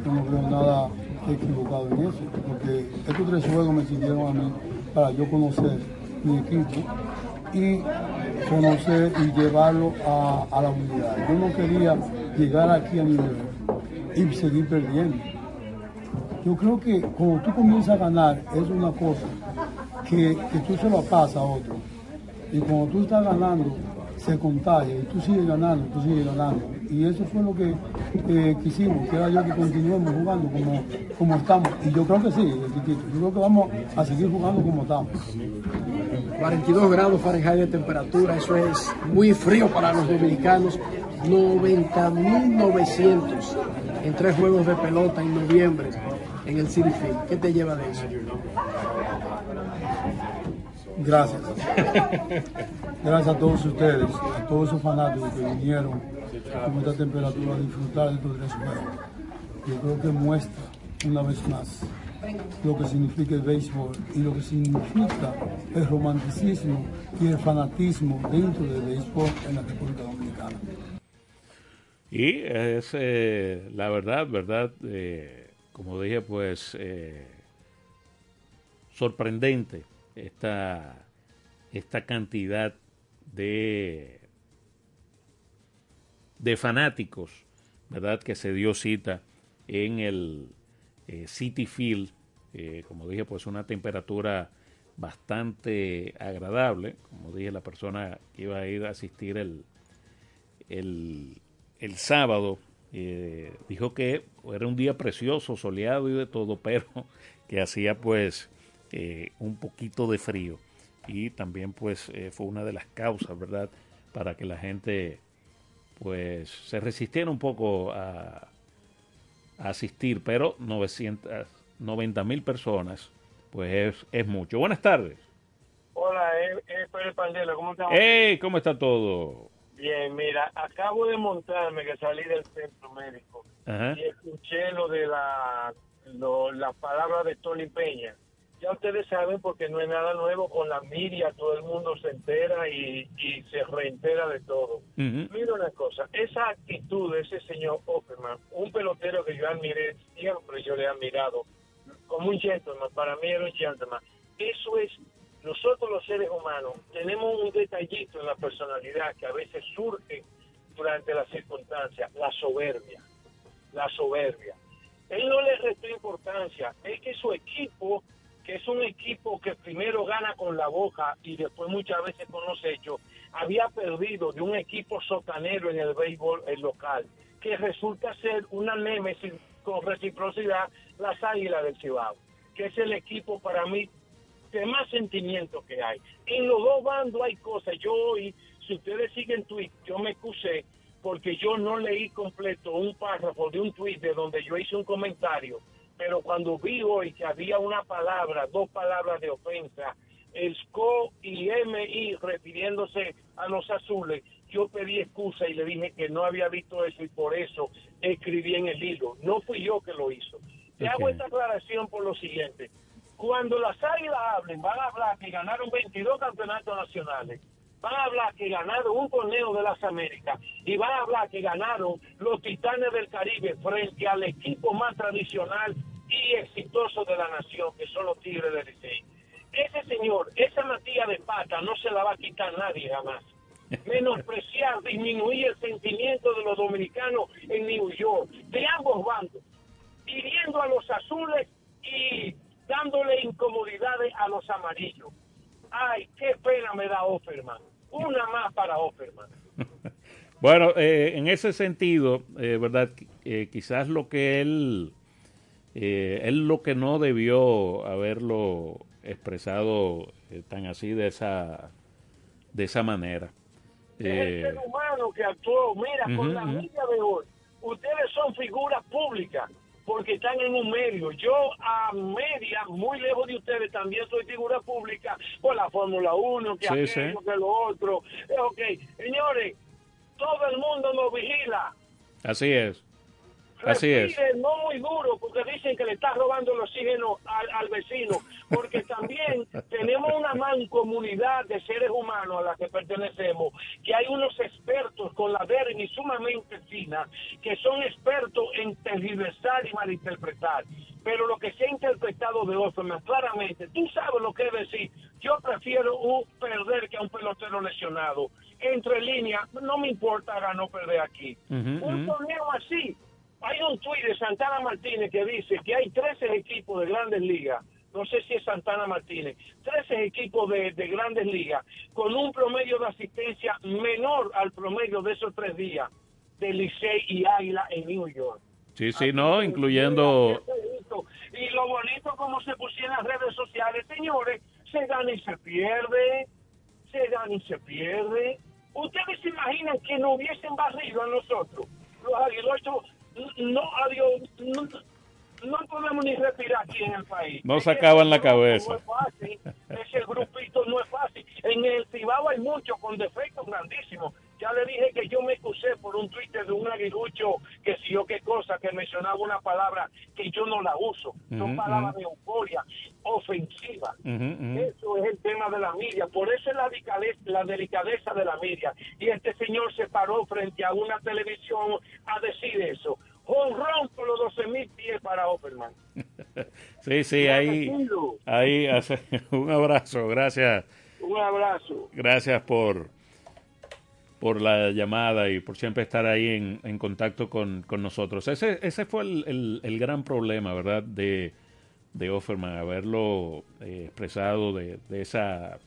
Yo 0.04 0.12
no 0.12 0.24
veo 0.24 0.50
nada 0.50 0.88
equivocado 1.28 1.88
en 1.88 2.00
eso, 2.00 2.18
porque 2.46 2.88
estos 3.06 3.28
tres 3.28 3.46
juegos 3.46 3.74
me 3.74 3.84
sirvieron 3.84 4.26
a 4.26 4.32
mí 4.32 4.52
para 4.94 5.10
yo 5.12 5.30
conocer 5.30 5.78
mi 6.24 6.38
equipo 6.38 6.70
y 7.52 7.80
conocer 8.48 9.12
y 9.22 9.40
llevarlo 9.40 9.92
a, 10.06 10.60
la 10.62 10.70
unidad. 10.70 11.16
Yo 11.28 11.38
no 11.38 11.54
quería 11.54 11.96
llegar 12.36 12.70
aquí 12.70 12.98
a 12.98 13.04
nivel 13.04 13.36
y 14.14 14.34
seguir 14.34 14.68
perdiendo. 14.68 15.16
Yo 16.44 16.56
creo 16.56 16.80
que 16.80 17.00
cuando 17.00 17.42
tú 17.42 17.54
comienzas 17.54 17.90
a 17.90 17.96
ganar 17.96 18.42
es 18.54 18.70
una 18.70 18.90
cosa 18.92 19.26
que, 20.08 20.36
que 20.52 20.58
tú 20.66 20.76
se 20.76 20.88
lo 20.88 21.02
pasas 21.02 21.36
a 21.36 21.42
otro. 21.42 21.76
Y 22.52 22.58
cuando 22.58 22.86
tú 22.86 23.02
estás 23.02 23.24
ganando, 23.24 23.76
se 24.18 24.38
contagia 24.38 24.96
y 24.96 25.02
tú 25.02 25.20
sigues 25.20 25.46
ganando, 25.46 25.84
tú 25.92 26.00
sigues 26.02 26.26
ganando. 26.26 26.62
Y 26.90 27.04
eso 27.04 27.24
fue 27.24 27.42
lo 27.42 27.54
que 27.54 27.74
eh, 28.28 28.56
quisimos, 28.62 29.08
que 29.08 29.16
era 29.16 29.28
yo 29.28 29.44
que 29.44 29.50
continuemos 29.50 30.12
jugando 30.12 30.48
como, 30.50 30.82
como 31.18 31.36
estamos. 31.36 31.68
Y 31.84 31.90
yo 31.90 32.04
creo 32.04 32.22
que 32.22 32.32
sí. 32.32 32.48
Yo 32.48 32.82
creo 33.18 33.32
que 33.32 33.38
vamos 33.38 33.68
a 33.94 34.04
seguir 34.04 34.28
jugando 34.30 34.62
como 34.62 34.82
estamos. 34.82 35.12
42 36.38 36.90
grados 36.90 37.20
Fahrenheit 37.20 37.58
de 37.58 37.66
temperatura, 37.66 38.36
eso 38.36 38.56
es 38.56 38.90
muy 39.12 39.34
frío 39.34 39.68
para 39.68 39.92
los 39.92 40.08
dominicanos. 40.08 40.80
90.900 41.24 43.24
en 44.04 44.14
tres 44.14 44.36
juegos 44.36 44.64
de 44.66 44.74
pelota 44.76 45.20
en 45.20 45.34
noviembre 45.34 45.90
en 46.48 46.58
el 46.58 46.68
City 46.68 46.90
Field. 46.90 47.26
¿Qué 47.28 47.36
te 47.36 47.52
lleva 47.52 47.76
de 47.76 47.90
eso? 47.90 48.02
Gracias. 50.98 51.42
Gracias 53.04 53.36
a 53.36 53.38
todos 53.38 53.64
ustedes, 53.64 54.08
a 54.36 54.46
todos 54.46 54.68
esos 54.68 54.82
fanáticos 54.82 55.30
que 55.34 55.44
vinieron 55.44 56.00
con 56.64 56.78
esta 56.78 56.94
temperatura 56.94 57.54
a 57.54 57.58
disfrutar 57.58 58.08
de 58.08 58.14
estos 58.14 58.36
tres 58.38 58.52
juegos. 58.54 58.76
Yo 59.66 59.80
creo 59.80 60.00
que 60.00 60.08
muestra 60.08 60.62
una 61.06 61.22
vez 61.22 61.46
más 61.48 61.82
lo 62.64 62.76
que 62.76 62.84
significa 62.86 63.34
el 63.34 63.42
béisbol 63.42 63.92
y 64.14 64.18
lo 64.20 64.34
que 64.34 64.42
significa 64.42 65.34
el 65.74 65.86
romanticismo 65.86 66.84
y 67.20 67.28
el 67.28 67.38
fanatismo 67.38 68.20
dentro 68.30 68.64
del 68.64 68.82
béisbol 68.82 69.28
en 69.48 69.54
la 69.54 69.62
República 69.62 70.02
Dominicana. 70.02 70.56
Y 72.10 72.40
es 72.40 72.90
eh, 72.94 73.70
la 73.74 73.90
verdad, 73.90 74.26
verdad, 74.26 74.72
eh, 74.82 75.37
como 75.78 76.02
dije, 76.02 76.20
pues 76.20 76.76
eh, 76.76 77.24
sorprendente 78.90 79.84
esta, 80.16 81.06
esta 81.72 82.04
cantidad 82.04 82.74
de, 83.32 84.18
de 86.40 86.56
fanáticos, 86.56 87.44
¿verdad? 87.90 88.20
Que 88.20 88.34
se 88.34 88.52
dio 88.52 88.74
cita 88.74 89.22
en 89.68 90.00
el 90.00 90.48
eh, 91.06 91.28
City 91.28 91.66
Field. 91.66 92.10
Eh, 92.54 92.82
como 92.88 93.06
dije, 93.06 93.24
pues 93.24 93.46
una 93.46 93.68
temperatura 93.68 94.50
bastante 94.96 96.16
agradable. 96.18 96.96
Como 97.08 97.30
dije, 97.30 97.52
la 97.52 97.62
persona 97.62 98.18
que 98.34 98.42
iba 98.42 98.58
a 98.58 98.66
ir 98.66 98.84
a 98.84 98.90
asistir 98.90 99.38
el, 99.38 99.64
el, 100.68 101.40
el 101.78 101.94
sábado 101.94 102.58
eh, 102.92 103.52
dijo 103.68 103.94
que 103.94 104.24
era 104.52 104.66
un 104.66 104.76
día 104.76 104.96
precioso, 104.96 105.56
soleado 105.56 106.08
y 106.08 106.12
de 106.12 106.26
todo, 106.26 106.58
pero 106.62 106.86
que 107.48 107.60
hacía 107.60 107.98
pues 107.98 108.48
eh, 108.92 109.32
un 109.38 109.56
poquito 109.56 110.06
de 110.10 110.18
frío 110.18 110.58
y 111.06 111.30
también 111.30 111.72
pues 111.72 112.10
eh, 112.10 112.30
fue 112.30 112.46
una 112.46 112.64
de 112.64 112.72
las 112.72 112.86
causas, 112.86 113.38
¿verdad? 113.38 113.70
Para 114.12 114.36
que 114.36 114.44
la 114.44 114.58
gente 114.58 115.20
pues 115.98 116.50
se 116.50 116.80
resistiera 116.80 117.30
un 117.30 117.38
poco 117.38 117.92
a, 117.92 118.48
a 119.58 119.68
asistir, 119.68 120.22
pero 120.22 120.54
990 120.58 122.24
mil 122.24 122.42
personas 122.42 123.10
pues 123.50 123.96
es, 123.96 124.06
es, 124.12 124.26
mucho. 124.26 124.58
Buenas 124.58 124.80
tardes. 124.80 125.18
Hola, 125.94 126.30
es, 126.40 126.58
es 126.58 126.88
Pérez 126.90 127.14
¿cómo 127.54 127.72
estamos? 127.72 127.92
Hey, 127.96 128.38
¿cómo 128.38 128.58
está 128.58 128.78
todo? 128.78 129.50
Bien, 129.78 130.14
mira, 130.16 130.50
acabo 130.56 131.06
de 131.06 131.16
montarme 131.16 131.84
que 131.84 131.96
salí 131.98 132.24
del 132.24 132.44
centro 132.46 132.90
médico 132.90 133.44
Ajá. 133.64 133.94
y 133.96 134.02
escuché 134.02 134.72
lo 134.72 134.88
de 134.88 135.06
la, 135.06 135.72
lo, 136.06 136.50
la 136.50 136.72
palabra 136.72 137.22
de 137.22 137.36
Tony 137.36 137.68
Peña. 137.68 138.16
Ya 138.60 138.72
ustedes 138.72 139.06
saben 139.06 139.40
porque 139.40 139.68
no 139.68 139.80
es 139.80 139.88
nada 139.88 140.14
nuevo 140.14 140.48
con 140.48 140.68
la 140.68 140.80
media, 140.80 141.32
todo 141.36 141.56
el 141.56 141.62
mundo 141.62 141.96
se 141.98 142.10
entera 142.10 142.68
y, 142.68 143.08
y 143.16 143.42
se 143.44 143.62
reentera 143.62 144.26
de 144.26 144.40
todo. 144.40 144.78
Ujú. 144.96 145.28
Mira 145.30 145.54
una 145.54 145.70
cosa, 145.70 146.08
esa 146.12 146.48
actitud 146.48 147.14
de 147.14 147.20
ese 147.20 147.38
señor 147.42 147.78
Opperman, 147.86 148.38
un 148.50 148.72
pelotero 148.72 149.24
que 149.24 149.36
yo 149.36 149.48
admiré, 149.48 149.94
siempre 150.16 150.60
yo 150.64 150.74
le 150.74 150.82
he 150.82 150.88
admirado, 150.88 151.44
como 152.08 152.30
un 152.30 152.40
gentleman, 152.40 152.90
para 152.94 153.14
mí 153.16 153.28
era 153.28 153.44
un 153.44 153.52
gentleman. 153.52 154.02
Eso 154.38 154.76
es, 154.78 154.90
nosotros 155.42 155.90
los 155.90 156.04
seres 156.04 156.28
humanos 156.30 156.74
tenemos 156.92 157.40
un 157.42 157.50
detallito 157.50 158.20
en 158.20 158.26
la 158.26 158.34
personalidad 158.34 159.14
que 159.16 159.26
a 159.26 159.32
veces 159.32 159.64
surge 159.74 160.24
durante 160.76 161.14
las 161.14 161.28
circunstancias, 161.28 162.12
la 162.14 162.30
soberbia, 162.32 163.00
la 163.72 163.88
soberbia. 163.90 164.54
Él 165.08 165.28
no 165.28 165.40
le 165.42 165.56
restó 165.56 165.88
importancia, 165.88 166.74
es 166.84 167.00
que 167.00 167.14
su 167.14 167.32
equipo, 167.32 168.02
que 168.44 168.56
es 168.56 168.68
un 168.68 168.82
equipo 168.82 169.40
que 169.40 169.54
primero 169.54 170.04
gana 170.04 170.34
con 170.34 170.56
la 170.56 170.68
boca 170.68 171.16
y 171.22 171.36
después 171.36 171.70
muchas 171.70 172.02
veces 172.04 172.28
con 172.30 172.44
los 172.46 172.62
hechos, 172.64 173.00
había 173.32 173.68
perdido 173.68 174.32
de 174.32 174.40
un 174.40 174.54
equipo 174.56 175.00
sotanero 175.02 175.70
en 175.70 175.78
el 175.78 175.94
béisbol 175.94 176.44
el 176.46 176.60
local, 176.60 177.06
que 177.40 177.56
resulta 177.56 178.14
ser 178.16 178.44
una 178.50 178.74
némesis 178.74 179.32
con 179.62 179.82
reciprocidad, 179.82 180.68
las 180.98 181.22
Águilas 181.22 181.62
del 181.62 181.76
Cibao, 181.78 182.16
que 182.54 182.66
es 182.66 182.78
el 182.78 182.92
equipo 182.92 183.38
para 183.38 183.66
mí 183.66 183.88
de 184.50 184.66
más 184.66 184.88
sentimiento 184.90 185.64
que 185.66 185.82
hay. 185.82 186.00
En 186.26 186.46
los 186.48 186.62
dos 186.62 186.82
bandos 186.82 187.22
hay 187.22 187.36
cosas. 187.36 187.76
Yo 187.78 187.92
hoy, 187.92 188.34
si 188.66 188.74
ustedes 188.74 189.12
siguen 189.12 189.44
tweet, 189.44 189.70
yo 189.86 189.98
me 189.98 190.10
excusé 190.10 190.64
porque 191.02 191.36
yo 191.36 191.56
no 191.56 191.78
leí 191.78 192.10
completo 192.10 192.72
un 192.72 192.94
párrafo 192.94 193.50
de 193.50 193.60
un 193.60 193.72
tweet 193.72 193.98
de 193.98 194.14
donde 194.14 194.42
yo 194.44 194.56
hice 194.56 194.76
un 194.76 194.84
comentario, 194.84 195.60
pero 195.96 196.20
cuando 196.22 196.58
vi 196.58 196.82
hoy 196.82 197.12
que 197.12 197.24
había 197.24 197.58
una 197.58 197.82
palabra, 197.84 198.46
dos 198.46 198.68
palabras 198.70 199.20
de 199.20 199.30
ofensa, 199.30 199.96
el 200.34 200.54
SCO 200.56 201.12
y 201.22 201.48
MI 201.48 202.16
refiriéndose 202.16 203.14
a 203.36 203.48
los 203.48 203.68
azules, 203.70 204.22
yo 204.50 204.68
pedí 204.68 205.00
excusa 205.00 205.48
y 205.48 205.54
le 205.54 205.64
dije 205.64 205.92
que 205.96 206.08
no 206.08 206.24
había 206.24 206.48
visto 206.48 206.84
eso 206.84 207.02
y 207.02 207.08
por 207.08 207.34
eso 207.34 207.70
escribí 208.00 208.54
en 208.54 208.68
el 208.68 208.82
hilo. 208.82 209.16
No 209.22 209.40
fui 209.40 209.62
yo 209.62 209.80
que 209.80 209.92
lo 209.92 210.10
hizo. 210.10 210.38
Te 210.78 210.86
hago 210.86 211.08
esta 211.08 211.26
aclaración 211.26 211.88
por 211.88 212.04
lo 212.04 212.14
siguiente. 212.14 212.70
Cuando 213.18 213.58
las 213.58 213.76
águilas 213.82 214.16
hablen, 214.36 214.62
van 214.62 214.78
a 214.78 214.84
hablar 214.84 215.18
que 215.18 215.28
ganaron 215.28 215.68
22 215.70 216.20
campeonatos 216.20 216.76
nacionales, 216.76 217.40
van 217.80 217.92
a 217.92 218.04
hablar 218.04 218.32
que 218.36 218.48
ganaron 218.48 218.96
un 218.96 219.10
torneo 219.10 219.52
de 219.54 219.62
las 219.64 219.82
Américas 219.82 220.38
y 220.64 220.76
van 220.76 220.92
a 220.92 220.98
hablar 220.98 221.28
que 221.28 221.40
ganaron 221.40 222.00
los 222.20 222.40
Titanes 222.42 222.92
del 222.92 223.08
Caribe 223.08 223.56
frente 223.56 224.06
al 224.06 224.22
equipo 224.22 224.72
más 224.72 224.96
tradicional 224.96 225.74
y 226.08 226.34
exitoso 226.34 227.04
de 227.06 227.16
la 227.16 227.26
nación, 227.30 227.76
que 227.76 227.88
son 227.88 228.06
los 228.06 228.20
Tigres 228.20 228.52
del 228.52 228.66
Licey. 228.66 229.02
Ese 229.52 229.82
señor, 229.88 230.30
esa 230.36 230.62
matilla 230.62 231.06
de 231.06 231.18
pata 231.18 231.60
no 231.62 231.74
se 231.74 231.90
la 231.90 232.04
va 232.04 232.12
a 232.12 232.16
quitar 232.16 232.56
nadie 232.56 232.88
jamás. 232.88 233.24
Menospreciar, 233.84 234.80
disminuir 234.84 235.48
el 235.48 235.58
sentimiento 235.58 236.32
de 236.34 236.44
los 236.44 236.56
dominicanos 236.56 237.28
en 237.48 237.66
New 237.66 237.90
York, 237.94 238.30
de 238.30 238.64
ambos 238.78 239.04
bandos, 239.04 239.42
hiriendo 240.06 240.62
a 240.62 240.68
los 240.68 240.88
azules 240.88 241.48
y 241.82 242.32
dándole 242.68 243.20
incomodidades 243.22 244.12
a 244.18 244.28
los 244.28 244.48
amarillos. 244.50 245.12
Ay, 245.70 246.08
qué 246.16 246.34
pena 246.42 246.72
me 246.74 246.88
da 246.88 247.04
Offerman. 247.04 247.60
Una 247.90 248.26
más 248.28 248.52
para 248.54 248.78
Offerman. 248.78 249.28
Bueno, 250.40 250.70
eh, 250.76 251.14
en 251.16 251.26
ese 251.26 251.52
sentido, 251.52 252.22
eh, 252.38 252.58
¿verdad? 252.60 252.90
Eh, 253.24 253.48
quizás 253.50 253.88
lo 253.88 254.08
que 254.08 254.40
él, 254.40 254.92
eh, 255.74 256.20
él 256.22 256.46
lo 256.46 256.62
que 256.62 256.76
no 256.76 257.00
debió 257.00 257.84
haberlo 257.86 258.86
expresado 259.02 260.12
eh, 260.30 260.42
tan 260.48 260.66
así 260.66 260.90
de 260.92 261.08
esa, 261.08 261.72
de 262.52 262.64
esa 262.64 262.84
manera. 262.84 263.32
es 263.98 264.06
el 264.06 264.40
ser 264.42 264.58
humano 264.64 265.10
que 265.12 265.24
actuó. 265.24 265.74
Mira, 265.74 266.04
con 266.16 266.28
Ujú, 266.28 266.34
la 266.34 266.44
ujú. 266.44 266.52
media 266.52 266.82
de 266.88 267.00
hoy, 267.00 267.26
ustedes 267.62 268.10
son 268.14 268.32
figuras 268.36 268.84
públicas 268.84 269.50
porque 269.88 270.12
están 270.14 270.38
en 270.38 270.54
un 270.54 270.70
medio. 270.70 271.10
Yo 271.12 271.32
a 271.60 271.92
media, 271.94 272.62
muy 272.68 273.00
lejos 273.00 273.26
de 273.26 273.36
ustedes, 273.36 273.72
también 273.72 274.06
soy 274.10 274.22
figura 274.26 274.60
pública 274.60 275.16
por 275.40 275.56
la 275.56 275.70
Fórmula 275.70 276.14
1, 276.14 276.58
que 276.58 276.66
Sí, 276.66 276.72
aquello, 276.74 276.86
sí. 277.20 277.24
que 277.24 277.36
lo 277.36 277.46
otro. 277.48 278.02
Eh, 278.28 278.38
ok, 278.38 278.58
señores, 278.98 279.56
todo 280.18 280.46
el 280.50 280.58
mundo 280.58 280.92
nos 280.92 281.10
vigila. 281.10 281.72
así 282.22 282.52
es, 282.52 282.84
así 283.64 283.90
es. 283.92 284.16
No 284.36 284.56
muy 284.58 284.78
duro, 284.78 285.18
porque 285.18 285.42
dicen 285.52 285.76
que 285.76 285.84
le 285.84 285.92
está 285.92 286.12
robando 286.14 286.52
el 286.52 286.60
oxígeno 286.60 287.18
al, 287.24 287.48
al 287.50 287.68
vecino, 287.68 288.18
porque 288.48 288.82
también 288.84 289.46
tenemos 289.70 290.10
una 290.14 290.34
mancomunidad 290.34 291.44
de 291.46 291.60
seres 291.62 291.90
humanos 291.90 292.38
a 292.40 292.42
la 292.42 292.54
que 292.56 292.68
pertenecemos, 292.68 293.52
que 293.84 293.94
hay 293.94 294.06
unos 294.08 294.38
expertos 294.40 295.12
con 295.14 295.32
la 295.32 295.44
dermis 295.46 295.90
sumamente 295.92 296.58
fina, 296.68 297.08
que 297.42 297.56
son 297.56 297.82
expertos 297.82 298.44
en 298.54 298.76
tergiversar 298.76 299.66
y 299.66 299.72
malinterpretar. 299.72 300.64
Pero 301.04 301.26
lo 301.26 301.38
que 301.38 301.52
se 301.52 301.64
ha 301.64 301.70
interpretado 301.70 302.44
de 302.44 302.56
Offerman, 302.56 303.00
claramente, 303.00 303.68
tú 303.68 303.86
sabes 303.88 304.20
lo 304.20 304.32
que 304.34 304.46
es 304.46 304.52
decir, 304.52 304.90
yo 305.20 305.38
prefiero 305.40 305.96
un 305.98 306.24
perder 306.38 306.88
que 306.88 306.96
a 306.96 307.00
un 307.02 307.08
pelotero 307.08 307.60
lesionado. 307.60 308.30
Entre 308.60 309.00
líneas, 309.00 309.52
no 309.54 309.78
me 309.78 309.88
importa 309.88 310.38
ganar 310.40 310.60
o 310.60 310.68
perder 310.68 311.00
aquí. 311.00 311.36
Ujú, 311.48 311.86
un 311.86 311.94
ujú. 312.04 312.06
torneo 312.12 312.52
así, 312.52 312.96
hay 313.40 313.60
un 313.62 313.78
tuit 313.78 314.04
de 314.04 314.16
Santana 314.16 314.60
Martínez 314.60 315.10
que 315.10 315.24
dice 315.24 315.60
que 315.64 315.74
hay 315.74 315.90
13 315.90 316.34
equipos 316.36 316.80
de 316.80 316.86
grandes 316.86 317.20
ligas, 317.20 317.64
no 317.94 318.04
sé 318.06 318.22
si 318.22 318.34
es 318.34 318.44
Santana 318.44 318.86
Martínez, 318.86 319.36
13 319.64 320.04
equipos 320.04 320.50
de, 320.50 320.72
de 320.72 320.88
grandes 320.88 321.26
ligas 321.26 321.64
con 321.94 322.14
un 322.14 322.32
promedio 322.32 322.78
de 322.78 322.86
asistencia 322.86 323.58
menor 323.62 324.30
al 324.34 324.52
promedio 324.52 325.02
de 325.02 325.12
esos 325.12 325.34
tres 325.34 325.56
días 325.56 325.88
de 326.38 326.52
Licey 326.52 327.04
y 327.08 327.24
Águila 327.24 327.66
en 327.70 327.86
New 327.86 328.08
York. 328.08 328.40
Sí, 328.74 328.92
sí, 328.92 329.12
no, 329.12 329.42
incluyendo... 329.42 330.40
Y 331.32 331.50
lo 331.50 331.68
bonito 331.68 332.14
como 332.16 332.40
se 332.40 332.54
pusieron 332.56 332.96
las 332.96 333.04
redes 333.04 333.34
sociales, 333.34 333.86
señores, 333.86 334.40
se 334.70 334.86
gana 334.86 335.12
y 335.12 335.20
se 335.20 335.36
pierde, 335.38 336.26
se 336.90 337.06
gana 337.08 337.34
y 337.34 337.40
se 337.40 337.58
pierde. 337.58 338.38
¿Ustedes 338.74 339.20
se 339.20 339.28
imaginan 339.28 339.78
que 339.80 339.98
no 339.98 340.12
hubiesen 340.12 340.54
barrido 340.56 341.02
a 341.02 341.06
nosotros? 341.06 341.66
Los 342.02 342.14
aguiluchos, 342.14 342.84
no, 343.36 343.62
adiós, 343.84 344.22
no, 344.38 344.62
no 345.46 345.58
podemos 345.68 346.04
ni 346.04 346.14
respirar 346.16 346.64
aquí 346.64 346.82
en 346.82 346.94
el 346.94 347.04
país. 347.04 347.44
No 347.44 347.60
sacaban 347.60 348.10
la 348.10 348.20
cabeza. 348.20 348.72
No 348.72 348.78
es 348.78 348.84
fácil, 348.84 349.40
ese 349.68 350.00
grupito 350.06 350.64
no 350.66 350.80
es 350.80 350.88
fácil. 350.88 351.26
En 351.42 351.64
el 351.64 351.86
Cibao 351.86 352.28
hay 352.28 352.38
muchos 352.38 352.78
con 352.78 352.96
defectos 352.96 353.46
grandísimos. 353.46 354.14
Ya 354.40 354.52
le 354.52 354.64
dije 354.66 354.92
que 354.94 355.08
yo 355.08 355.20
me 355.22 355.32
excusé 355.32 355.76
por 355.80 355.96
un 355.96 356.08
Twitter 356.10 356.46
de 356.46 356.52
un 356.52 356.68
aguilucho 356.68 357.36
que 357.64 357.76
si 357.78 357.92
yo 357.94 358.04
qué 358.06 358.20
cosa, 358.20 358.58
que 358.58 358.70
mencionaba 358.72 359.16
una 359.16 359.40
palabra 359.40 359.90
que 360.14 360.30
yo 360.30 360.46
no 360.46 360.62
la 360.62 360.74
uso. 360.78 361.14
Son 361.36 361.56
palabras 361.56 361.94
de 361.96 362.02
euforia, 362.02 362.62
ujú. 364.04 364.58
Eso 364.60 364.96
es 364.98 365.04
el 365.12 365.18
tema 365.18 365.48
de 365.50 365.58
la 365.58 365.72
media. 365.74 366.06
Por 366.06 366.32
eso 366.32 366.50
es 366.50 366.56
la 366.56 366.68
delicadeza, 366.68 367.18
la 367.24 367.44
delicadeza 367.44 368.14
de 368.14 368.24
la 368.24 368.36
media. 368.38 368.72
Y 368.98 369.08
este 369.08 369.34
señor 369.34 369.74
se 369.74 369.88
paró 369.88 370.24
frente 370.26 370.64
a 370.64 370.72
una 370.72 370.98
televisión 371.00 371.72
a 372.06 372.20
decir 372.20 372.60
eso. 372.62 372.98
Honrón 373.26 373.88
por 373.94 374.06
los 374.06 374.18
12 374.36 374.46
mil 374.48 374.68
pies 374.70 375.00
para 375.02 375.28
Opperman. 375.28 375.72
Sí, 376.80 377.02
sí, 377.02 377.26
ahí, 377.26 377.70
ahí 378.24 378.66
hace 378.68 379.00
un 379.32 379.50
abrazo, 379.50 380.06
gracias, 380.06 380.64
Un 381.00 381.16
abrazo. 381.18 381.90
gracias 381.92 382.40
por 382.42 382.88
por 384.20 384.42
la 384.42 384.70
llamada 384.72 385.30
y 385.30 385.40
por 385.40 385.56
siempre 385.56 385.82
estar 385.84 386.06
ahí 386.06 386.28
en, 386.28 386.60
contacto 386.78 387.30
con, 387.30 387.62
nosotros. 387.82 388.28
Ese, 388.28 388.58
ese 388.62 388.84
fue 388.86 389.02
el, 389.02 389.24
el- 389.26 389.60
gran 389.78 390.02
problema, 390.04 390.54
¿verdad? 390.54 390.82
De, 390.82 391.32
de 391.94 392.10
Offerman, 392.10 392.56
haberlo 392.58 393.44
eh, 393.60 393.84
expresado 393.86 394.52
de, 394.54 394.78
esa 395.02 395.58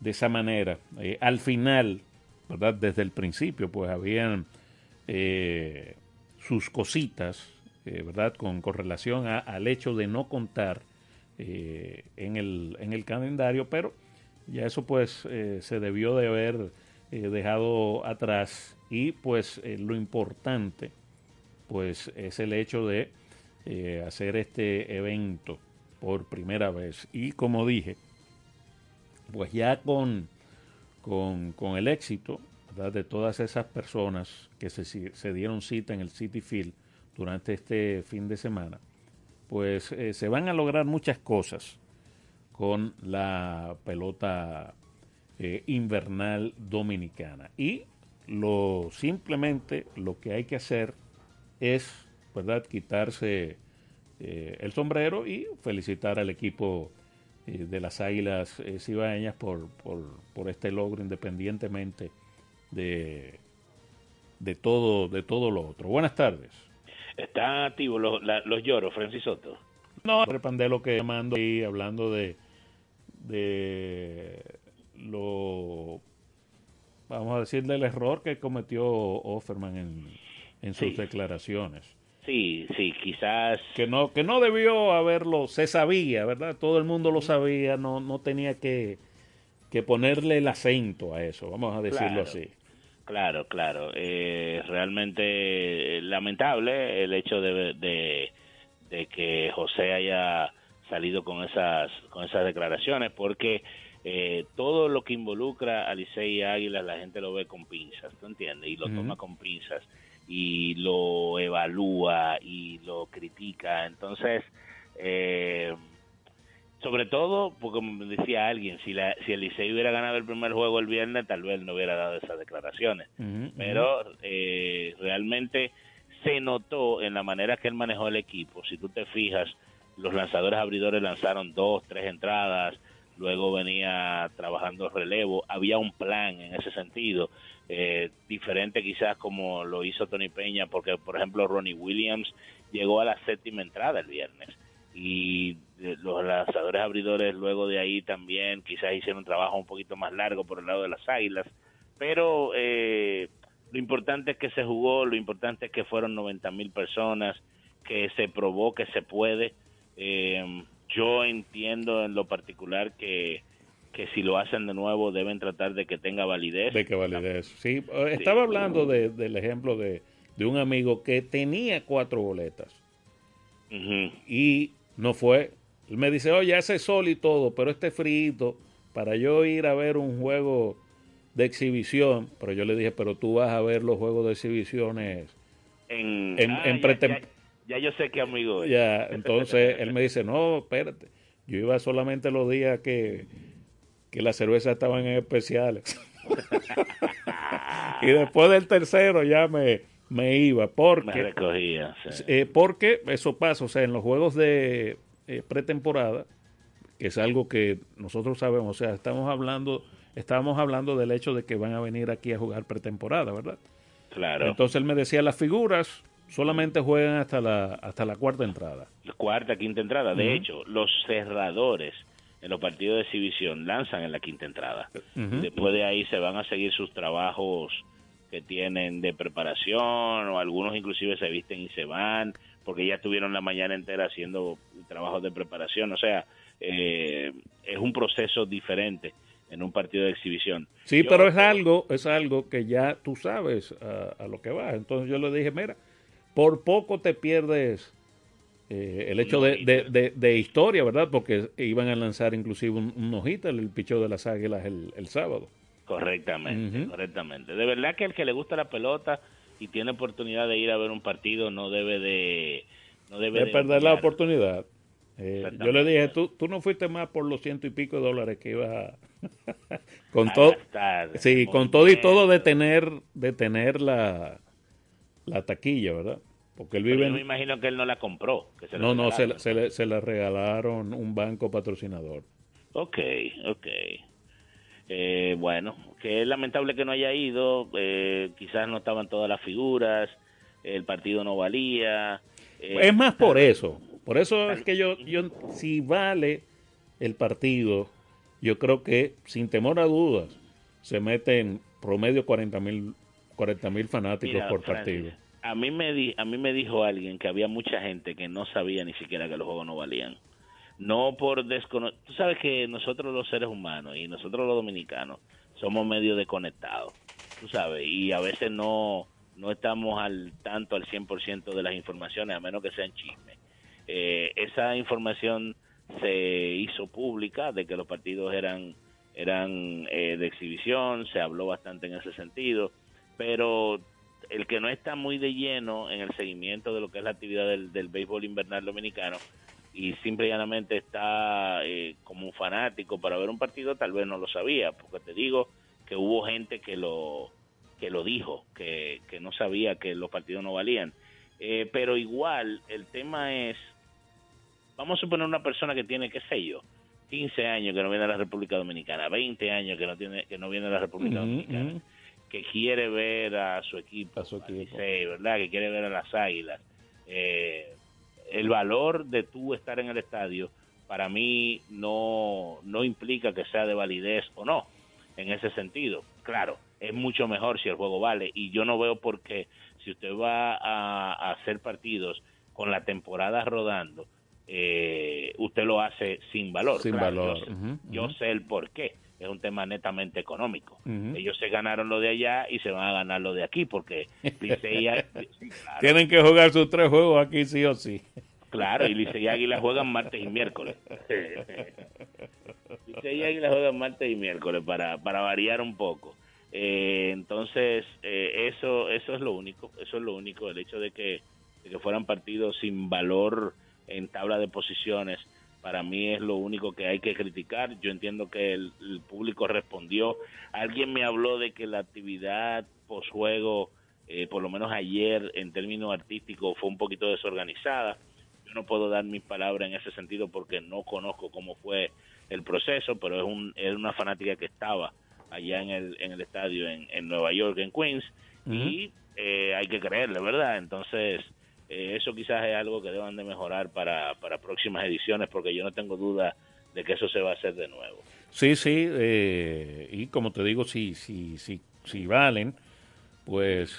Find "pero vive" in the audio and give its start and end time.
276.84-277.06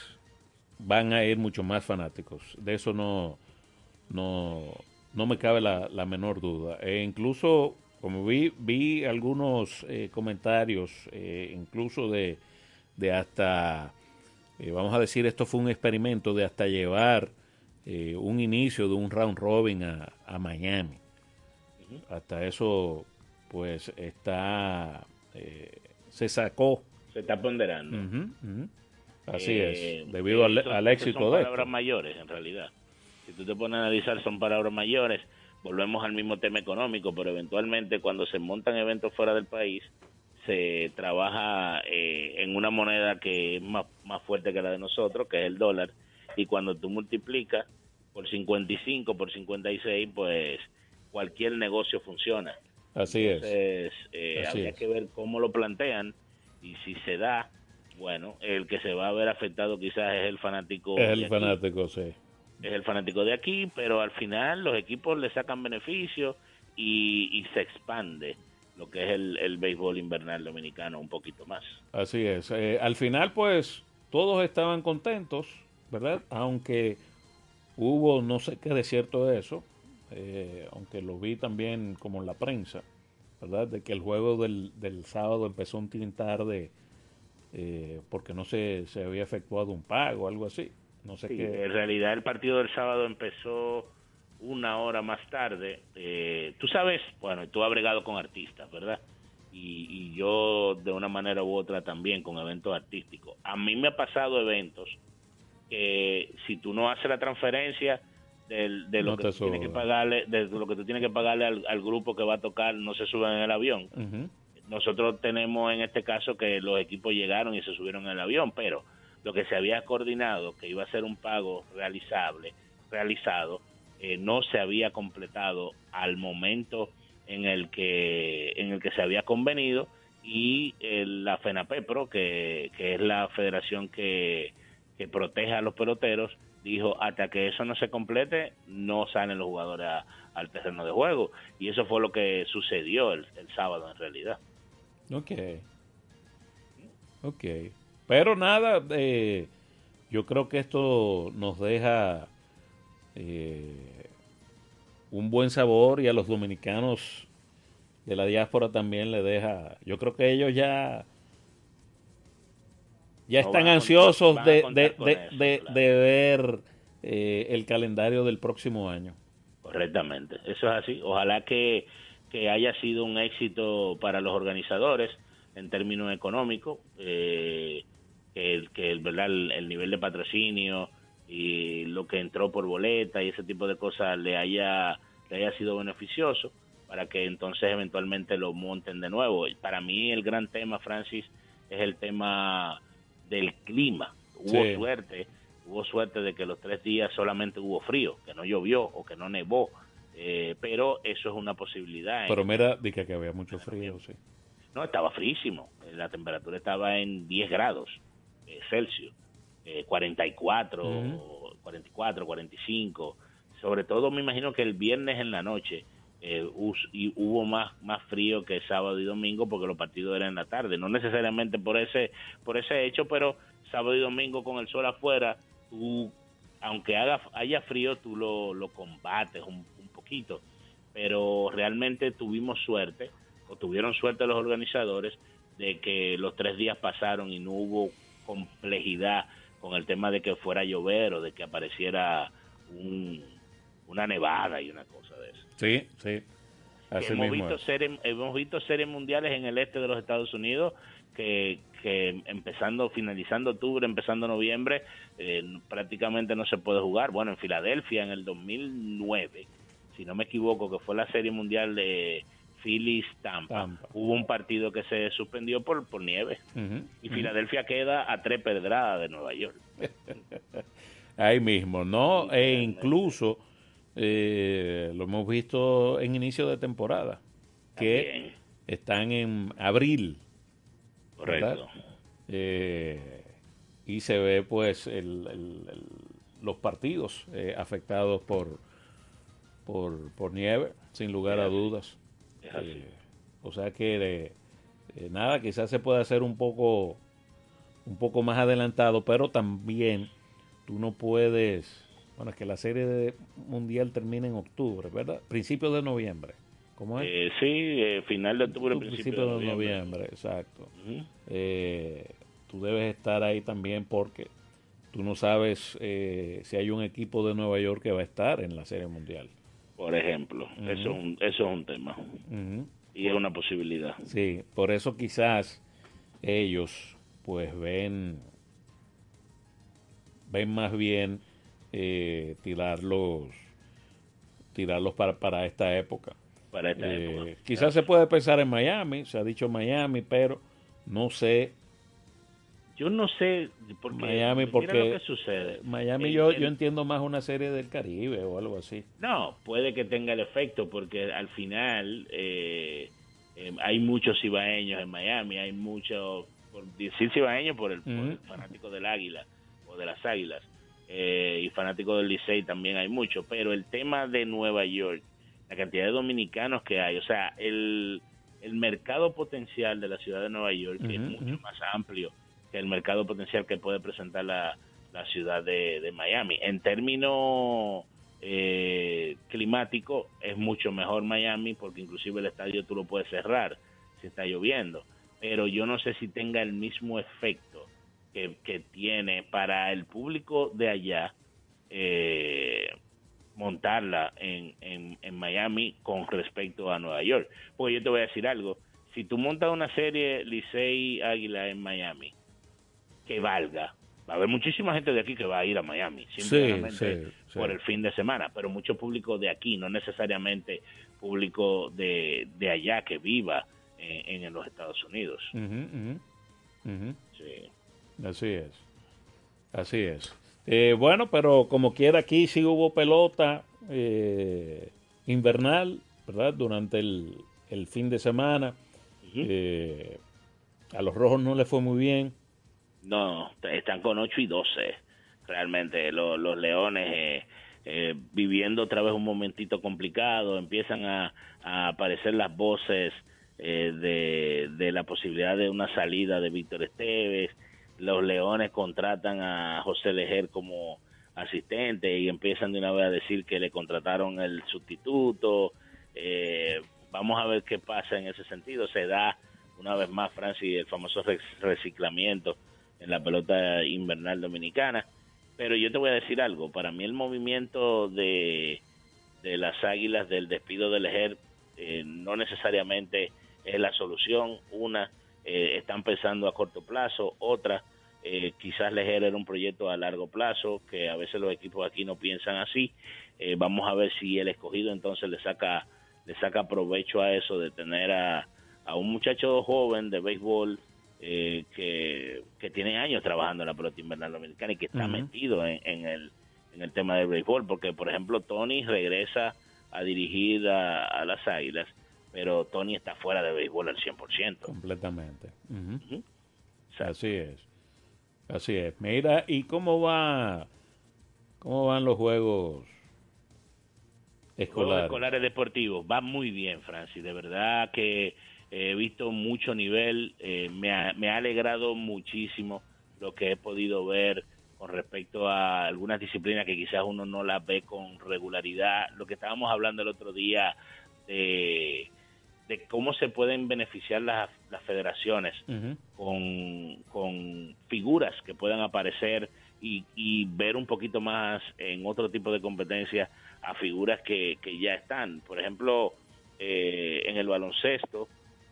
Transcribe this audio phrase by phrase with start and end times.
[0.80, 2.42] van a ir mucho más fanáticos.
[2.58, 3.38] De eso no,
[4.10, 4.74] no,
[5.14, 6.78] no me cabe la, la menor duda.
[6.82, 12.38] E incluso, como vi, vi algunos eh, comentarios, eh, incluso de,
[12.98, 13.94] de hasta,
[14.60, 17.30] eh, vamos a decir, esto fue un experimento de hasta llevar
[17.86, 20.98] eh, un inicio de un round robin a, a Miami.
[22.10, 23.06] Hasta eso,
[23.50, 25.72] pues está, eh,
[26.10, 26.82] se sacó.
[27.14, 27.98] Se está ponderando.
[29.28, 31.70] Así Eh, es, debido al, eso- al éxito son de palabras esto.
[31.72, 32.70] mayores, en realidad.
[33.26, 35.22] Si tú te pones a analizar, son palabras mayores.
[35.64, 39.82] Volvemos al mismo tema económico, pero eventualmente cuando se montan eventos fuera del país,
[40.46, 45.28] se trabaja eh, en una moneda que es más, más fuerte que la de nosotros,
[45.30, 45.92] que es el dólar,
[46.36, 47.66] y cuando tú multiplicas
[48.14, 50.60] por 55, por 56, pues
[51.12, 52.54] cualquier negocio funciona.
[52.94, 53.44] Así es.
[53.44, 54.76] Entonces, eh, Así habría es.
[54.76, 56.14] que ver cómo lo plantean
[56.62, 57.50] y si se da,
[57.98, 60.98] bueno, el que se va a ver afectado quizás es el fanático.
[60.98, 62.14] Es el fanático, sí.
[62.62, 66.36] Es el fanático de aquí, pero al final los equipos le sacan beneficios
[66.76, 68.38] y, y se expande
[68.78, 71.64] lo que es el, el béisbol invernal dominicano un poquito más.
[71.92, 72.50] Así es.
[72.52, 75.48] Eh, al final, pues, todos estaban contentos,
[75.94, 76.24] ¿verdad?
[76.32, 76.98] Aunque
[77.78, 79.64] hubo no sé qué de cierto de eso,
[80.12, 82.84] eh, aunque lo vi también como en la prensa,
[83.42, 83.68] ¿verdad?
[83.68, 86.72] De que el juego del, del sábado empezó un tin tarde
[87.54, 90.72] eh, porque no se, se había efectuado un pago o algo así.
[91.06, 91.64] No sé Sí, qué.
[91.66, 93.86] en realidad el partido del sábado empezó
[94.40, 95.84] una hora más tarde.
[95.96, 99.00] Eh, tú sabes, bueno, tú has bregado con artistas, ¿verdad?
[99.52, 103.38] Y, y yo de una manera u otra también con eventos artísticos.
[103.44, 104.90] A mí me ha pasado eventos
[105.74, 108.00] que si tú no haces la transferencia
[108.48, 111.10] del- de, lo No que tú tienes que pagarle, de lo que tú tienes que
[111.10, 113.90] pagarle al, al grupo que va a tocar, no se suben en el avión.
[114.70, 118.52] Nosotros tenemos en este caso que los equipos llegaron y se subieron en el avión,
[118.52, 118.84] pero
[119.24, 122.54] lo que se había coordinado, que iba a ser un pago realizable,
[122.92, 123.60] realizado,
[124.00, 126.90] eh, no se había completado al momento
[127.26, 129.88] en el que en el que se había convenido
[130.24, 134.54] y eh, la FENAPEPRO, que, que es la federación que,
[134.98, 136.32] que protege a los peloteros,
[136.64, 139.88] dijo hasta que eso no se complete no salen los jugadores
[140.34, 144.40] al terreno de juego y eso fue lo que sucedió el, el sábado en realidad.
[145.12, 145.32] Ok.
[147.24, 147.44] Ok.
[148.08, 149.48] Pero nada, eh,
[150.10, 152.28] yo creo que esto nos deja
[153.16, 154.10] eh,
[155.12, 157.28] un buen sabor y a los dominicanos
[158.06, 159.78] de la diáspora también le deja.
[159.86, 161.06] Yo creo que ellos ya
[163.28, 165.74] ya No, están ansiosos de, de, de, eso, de- claro.
[165.74, 166.60] de ver
[167.04, 169.14] eh, el calendario del próximo año.
[169.62, 171.02] Correctamente, eso es así.
[171.04, 171.88] Ojalá que,
[172.30, 175.10] que haya sido un éxito para los organizadores
[175.56, 177.84] en términos económicos, eh,
[178.34, 179.28] que, el- que el, ¿verdad?
[179.28, 180.90] El, el nivel de patrocinio
[181.28, 185.58] y lo que entró por boleta y ese tipo de cosas le haya, le haya
[185.58, 186.52] sido beneficioso
[186.88, 189.48] para que entonces eventualmente lo monten de nuevo.
[189.48, 191.26] Y Para mí el gran tema, Francis,
[191.70, 192.82] es el tema
[193.30, 194.14] del clima.
[194.36, 194.76] Hubo Sí.
[194.76, 195.28] suerte,
[195.66, 199.16] hubo suerte de que los tres días solamente hubo frío, que no llovió o que
[199.16, 199.70] no nevó,
[200.16, 202.28] eh, pero eso es una posibilidad.
[202.28, 204.14] Pero mira, dije que había mucho frío, sí.
[204.76, 205.70] No, estaba fríísimo.
[205.86, 207.90] Eh, La temperatura estaba en 10 grados
[208.48, 209.14] eh, Celsius,
[209.66, 211.58] eh, 44, Ujú.
[211.64, 213.18] 44, 45.
[213.62, 215.86] Sobre todo me imagino que el viernes en la noche
[216.26, 216.48] eh,
[216.94, 220.46] y hubo más más frío que sábado y domingo porque los partidos eran en la
[220.46, 220.78] tarde.
[220.78, 222.12] No necesariamente por ese
[222.46, 223.36] por ese hecho, pero
[223.72, 225.36] sábado y domingo con el sol afuera,
[225.70, 226.10] tú,
[226.62, 230.40] aunque haga haya frío, tú lo, lo combates un, un poquito.
[230.94, 233.12] Pero realmente tuvimos suerte
[233.50, 235.14] o tuvieron suerte los organizadores
[235.58, 237.92] de que los tres días pasaron y no hubo
[238.26, 239.26] complejidad
[239.60, 242.32] con el tema de que fuera a llover o de que apareciera
[242.70, 243.24] un-
[243.88, 245.13] una nevada y una cosa.
[245.56, 246.24] Sí, sí.
[246.90, 247.62] Así hemos, mismo visto es.
[247.62, 250.74] series, hemos visto series mundiales en el este de los Estados Unidos
[251.16, 254.84] que, que empezando, finalizando octubre, empezando noviembre,
[255.18, 257.12] eh, prácticamente no se puede jugar.
[257.12, 259.48] Bueno, en Filadelfia en el 2009,
[259.98, 262.26] si no me equivoco, que fue la serie mundial de
[262.64, 263.88] Phillies Tampa, Tampa.
[263.94, 266.40] hubo un partido que se suspendió por, por nieve
[267.02, 267.10] y.
[267.10, 269.56] Filadelfia queda a tres pedradas de Nueva York.
[271.18, 272.32] Ahí mismo, ¿no?
[272.32, 273.38] E incluso
[273.96, 277.22] eh, lo hemos visto en inicio de temporada,
[277.76, 278.34] que También,
[278.68, 280.18] están en abril,
[281.18, 281.68] correcto.
[282.28, 283.24] Eh,
[283.86, 285.88] y se ve pues el- el- el-
[286.42, 288.60] los partidos eh, afectados por,
[289.66, 291.98] por, por nieve, sin lugar a dudas.
[293.44, 294.34] O sea que
[295.10, 296.98] nada, quizás se pueda hacer un poco
[297.86, 300.10] un poco más adelantado, pero también
[300.66, 301.86] tú no puedes,
[302.18, 303.14] bueno, es que la serie de
[303.48, 305.22] mundial termina en octubre, ¿verdad?
[305.28, 306.34] Principios de noviembre.
[306.76, 307.08] ¿Cómo es?
[307.10, 309.68] Eh, sí, eh, final de octubre, Principios principio de de noviembre.
[309.76, 310.70] noviembre, exacto.
[311.28, 312.06] Eh,
[312.48, 314.28] tú debes estar ahí también porque
[314.92, 318.42] tú no sabes eh, si hay un equipo de Nueva York que va a estar
[318.42, 319.30] en la serie mundial.
[319.76, 321.98] Por ejemplo, eso, es un, eso es un tema
[322.94, 323.96] y es una posibilidad.
[324.04, 325.62] Sí, por eso quizás
[326.22, 328.20] ellos pues ven
[330.32, 331.22] ven más bien
[331.74, 333.28] eh, tirarlos
[334.54, 336.16] tirarlos para, para esta época.
[336.52, 337.42] Para esta Eh, época.
[337.44, 340.40] quizás se puede pensar en Miami, se ha dicho Miami, pero
[340.86, 341.54] no sé.
[342.78, 343.50] Yo no sé,
[343.82, 345.60] porque Miami, mira porque lo que sucede.
[345.64, 348.84] Miami El- yo, el- yo entiendo más una serie del Caribe o algo así.
[349.00, 352.92] No, puede que tenga el efecto, porque al final eh,
[353.36, 358.18] eh, hay muchos cibaeños en Miami, hay muchos, por decir cibaeños, por el, por el
[358.28, 359.26] fanático del águila
[359.66, 360.42] o de las águilas,
[360.96, 365.04] eh, y fanático del Licey también hay muchos, pero el tema de Nueva York,
[365.50, 368.04] la cantidad de dominicanos que hay, o sea, el,
[368.42, 372.14] el mercado potencial de la ciudad de Nueva York es Ujú, mucho más amplio
[372.52, 374.58] que el mercado potencial que puede presentar la,
[374.92, 376.38] la ciudad de, de Miami.
[376.42, 377.86] En términos
[378.22, 383.58] eh, climático es mucho mejor Miami porque inclusive el estadio tú lo puedes cerrar
[384.00, 384.86] si está lloviendo.
[385.20, 387.72] Pero yo no sé si tenga el mismo efecto
[388.14, 391.14] que, que tiene para el público de allá
[391.70, 392.68] eh,
[393.36, 397.28] montarla en, en, en Miami con respecto a Nueva York.
[397.58, 398.58] Porque yo te voy a decir algo,
[398.94, 402.14] si tú montas una serie Licey Águila en Miami,
[403.08, 403.76] que valga,
[404.08, 407.12] va a haber muchísima gente de aquí que va a ir a Miami, simplemente sí,
[407.28, 407.40] sí.
[407.40, 410.62] por el fin de semana, pero mucho público de aquí, no necesariamente
[411.00, 413.46] público de, de allá que viva
[413.78, 415.22] en, en los Estados Unidos.
[417.18, 417.50] Sí.
[418.04, 418.52] Así es.
[419.52, 420.16] Así es.
[420.46, 424.70] Eh, bueno, pero como quiera aquí sí hubo pelota eh,
[425.06, 426.34] invernal, ¿verdad?
[426.34, 427.18] Durante el,
[427.50, 428.56] el fin de semana.
[429.16, 430.00] Eh,
[430.76, 432.14] a los rojos no le fue muy bien.
[432.84, 434.50] No, están con 8 y 12,
[435.28, 435.92] realmente.
[435.92, 437.26] Los, los Leones eh,
[437.66, 441.14] eh, viviendo otra vez un momentito complicado, empiezan a,
[441.44, 442.92] a aparecer las voces
[443.38, 447.30] de, de la posibilidad de una salida de Víctor Esteves.
[447.80, 450.80] Los Leones contratan a José Lejer como
[451.16, 455.54] asistente y empiezan de una vez a decir que le contrataron el sustituto.
[455.96, 458.68] Eh, vamos a ver qué pasa en ese sentido.
[458.68, 459.18] Se da
[459.60, 462.36] una vez más, Francis, el famoso rec- reciclamiento
[462.80, 464.86] en la pelota invernal dominicana.
[465.38, 468.62] Pero yo te voy a decir algo, para mí el movimiento de,
[469.24, 471.18] de las águilas del despido de Lejer
[471.58, 473.12] eh, no necesariamente
[473.44, 474.38] es la solución.
[474.52, 474.92] Una,
[475.26, 477.64] eh, están pensando a corto plazo, otra,
[478.04, 481.86] eh, quizás Lejer era un proyecto a largo plazo, que a veces los equipos aquí
[481.86, 482.72] no piensan así.
[483.20, 485.66] Eh, vamos a ver si el escogido entonces le saca,
[486.06, 488.28] le saca provecho a eso de tener a,
[488.66, 490.60] a un muchacho joven de béisbol
[491.00, 495.46] eh, que, que tiene años trabajando en la pelota invernal dominicana y que está metido
[495.46, 496.12] en, en el,
[496.56, 499.34] en el tema del béisbol, porque por ejemplo Tony regresa
[499.72, 501.68] a dirigir a, a las Águilas,
[502.14, 504.40] pero Tony está fuera de béisbol al 100%.
[504.40, 505.32] Completamente.
[506.80, 507.40] Así es.
[508.30, 508.80] Así es.
[508.80, 510.48] Mira, ¿y cómo va
[511.40, 512.68] cómo van los juegos Juegos
[514.38, 514.84] escolares?
[514.86, 517.04] escolares deportivos va muy bien, Francis.
[517.04, 518.16] De verdad que
[518.52, 520.16] he visto mucho nivel.
[520.20, 522.62] eh, me, ha, me ha alegrado muchísimo
[523.00, 524.24] lo que he podido ver
[524.60, 528.92] con respecto a algunas disciplinas que quizás uno no las ve con regularidad.
[528.98, 530.56] Lo que estábamos hablando el otro día
[531.08, 531.92] de,
[532.48, 535.34] de cómo se pueden beneficiar las, las federaciones
[535.96, 539.30] con, con figuras que puedan aparecer
[539.62, 543.10] y, y ver un poquito más en otro tipo de competencias
[543.42, 545.22] a figuras que, que ya están.
[545.22, 545.94] Por ejemplo,
[546.38, 548.10] eh, en el baloncesto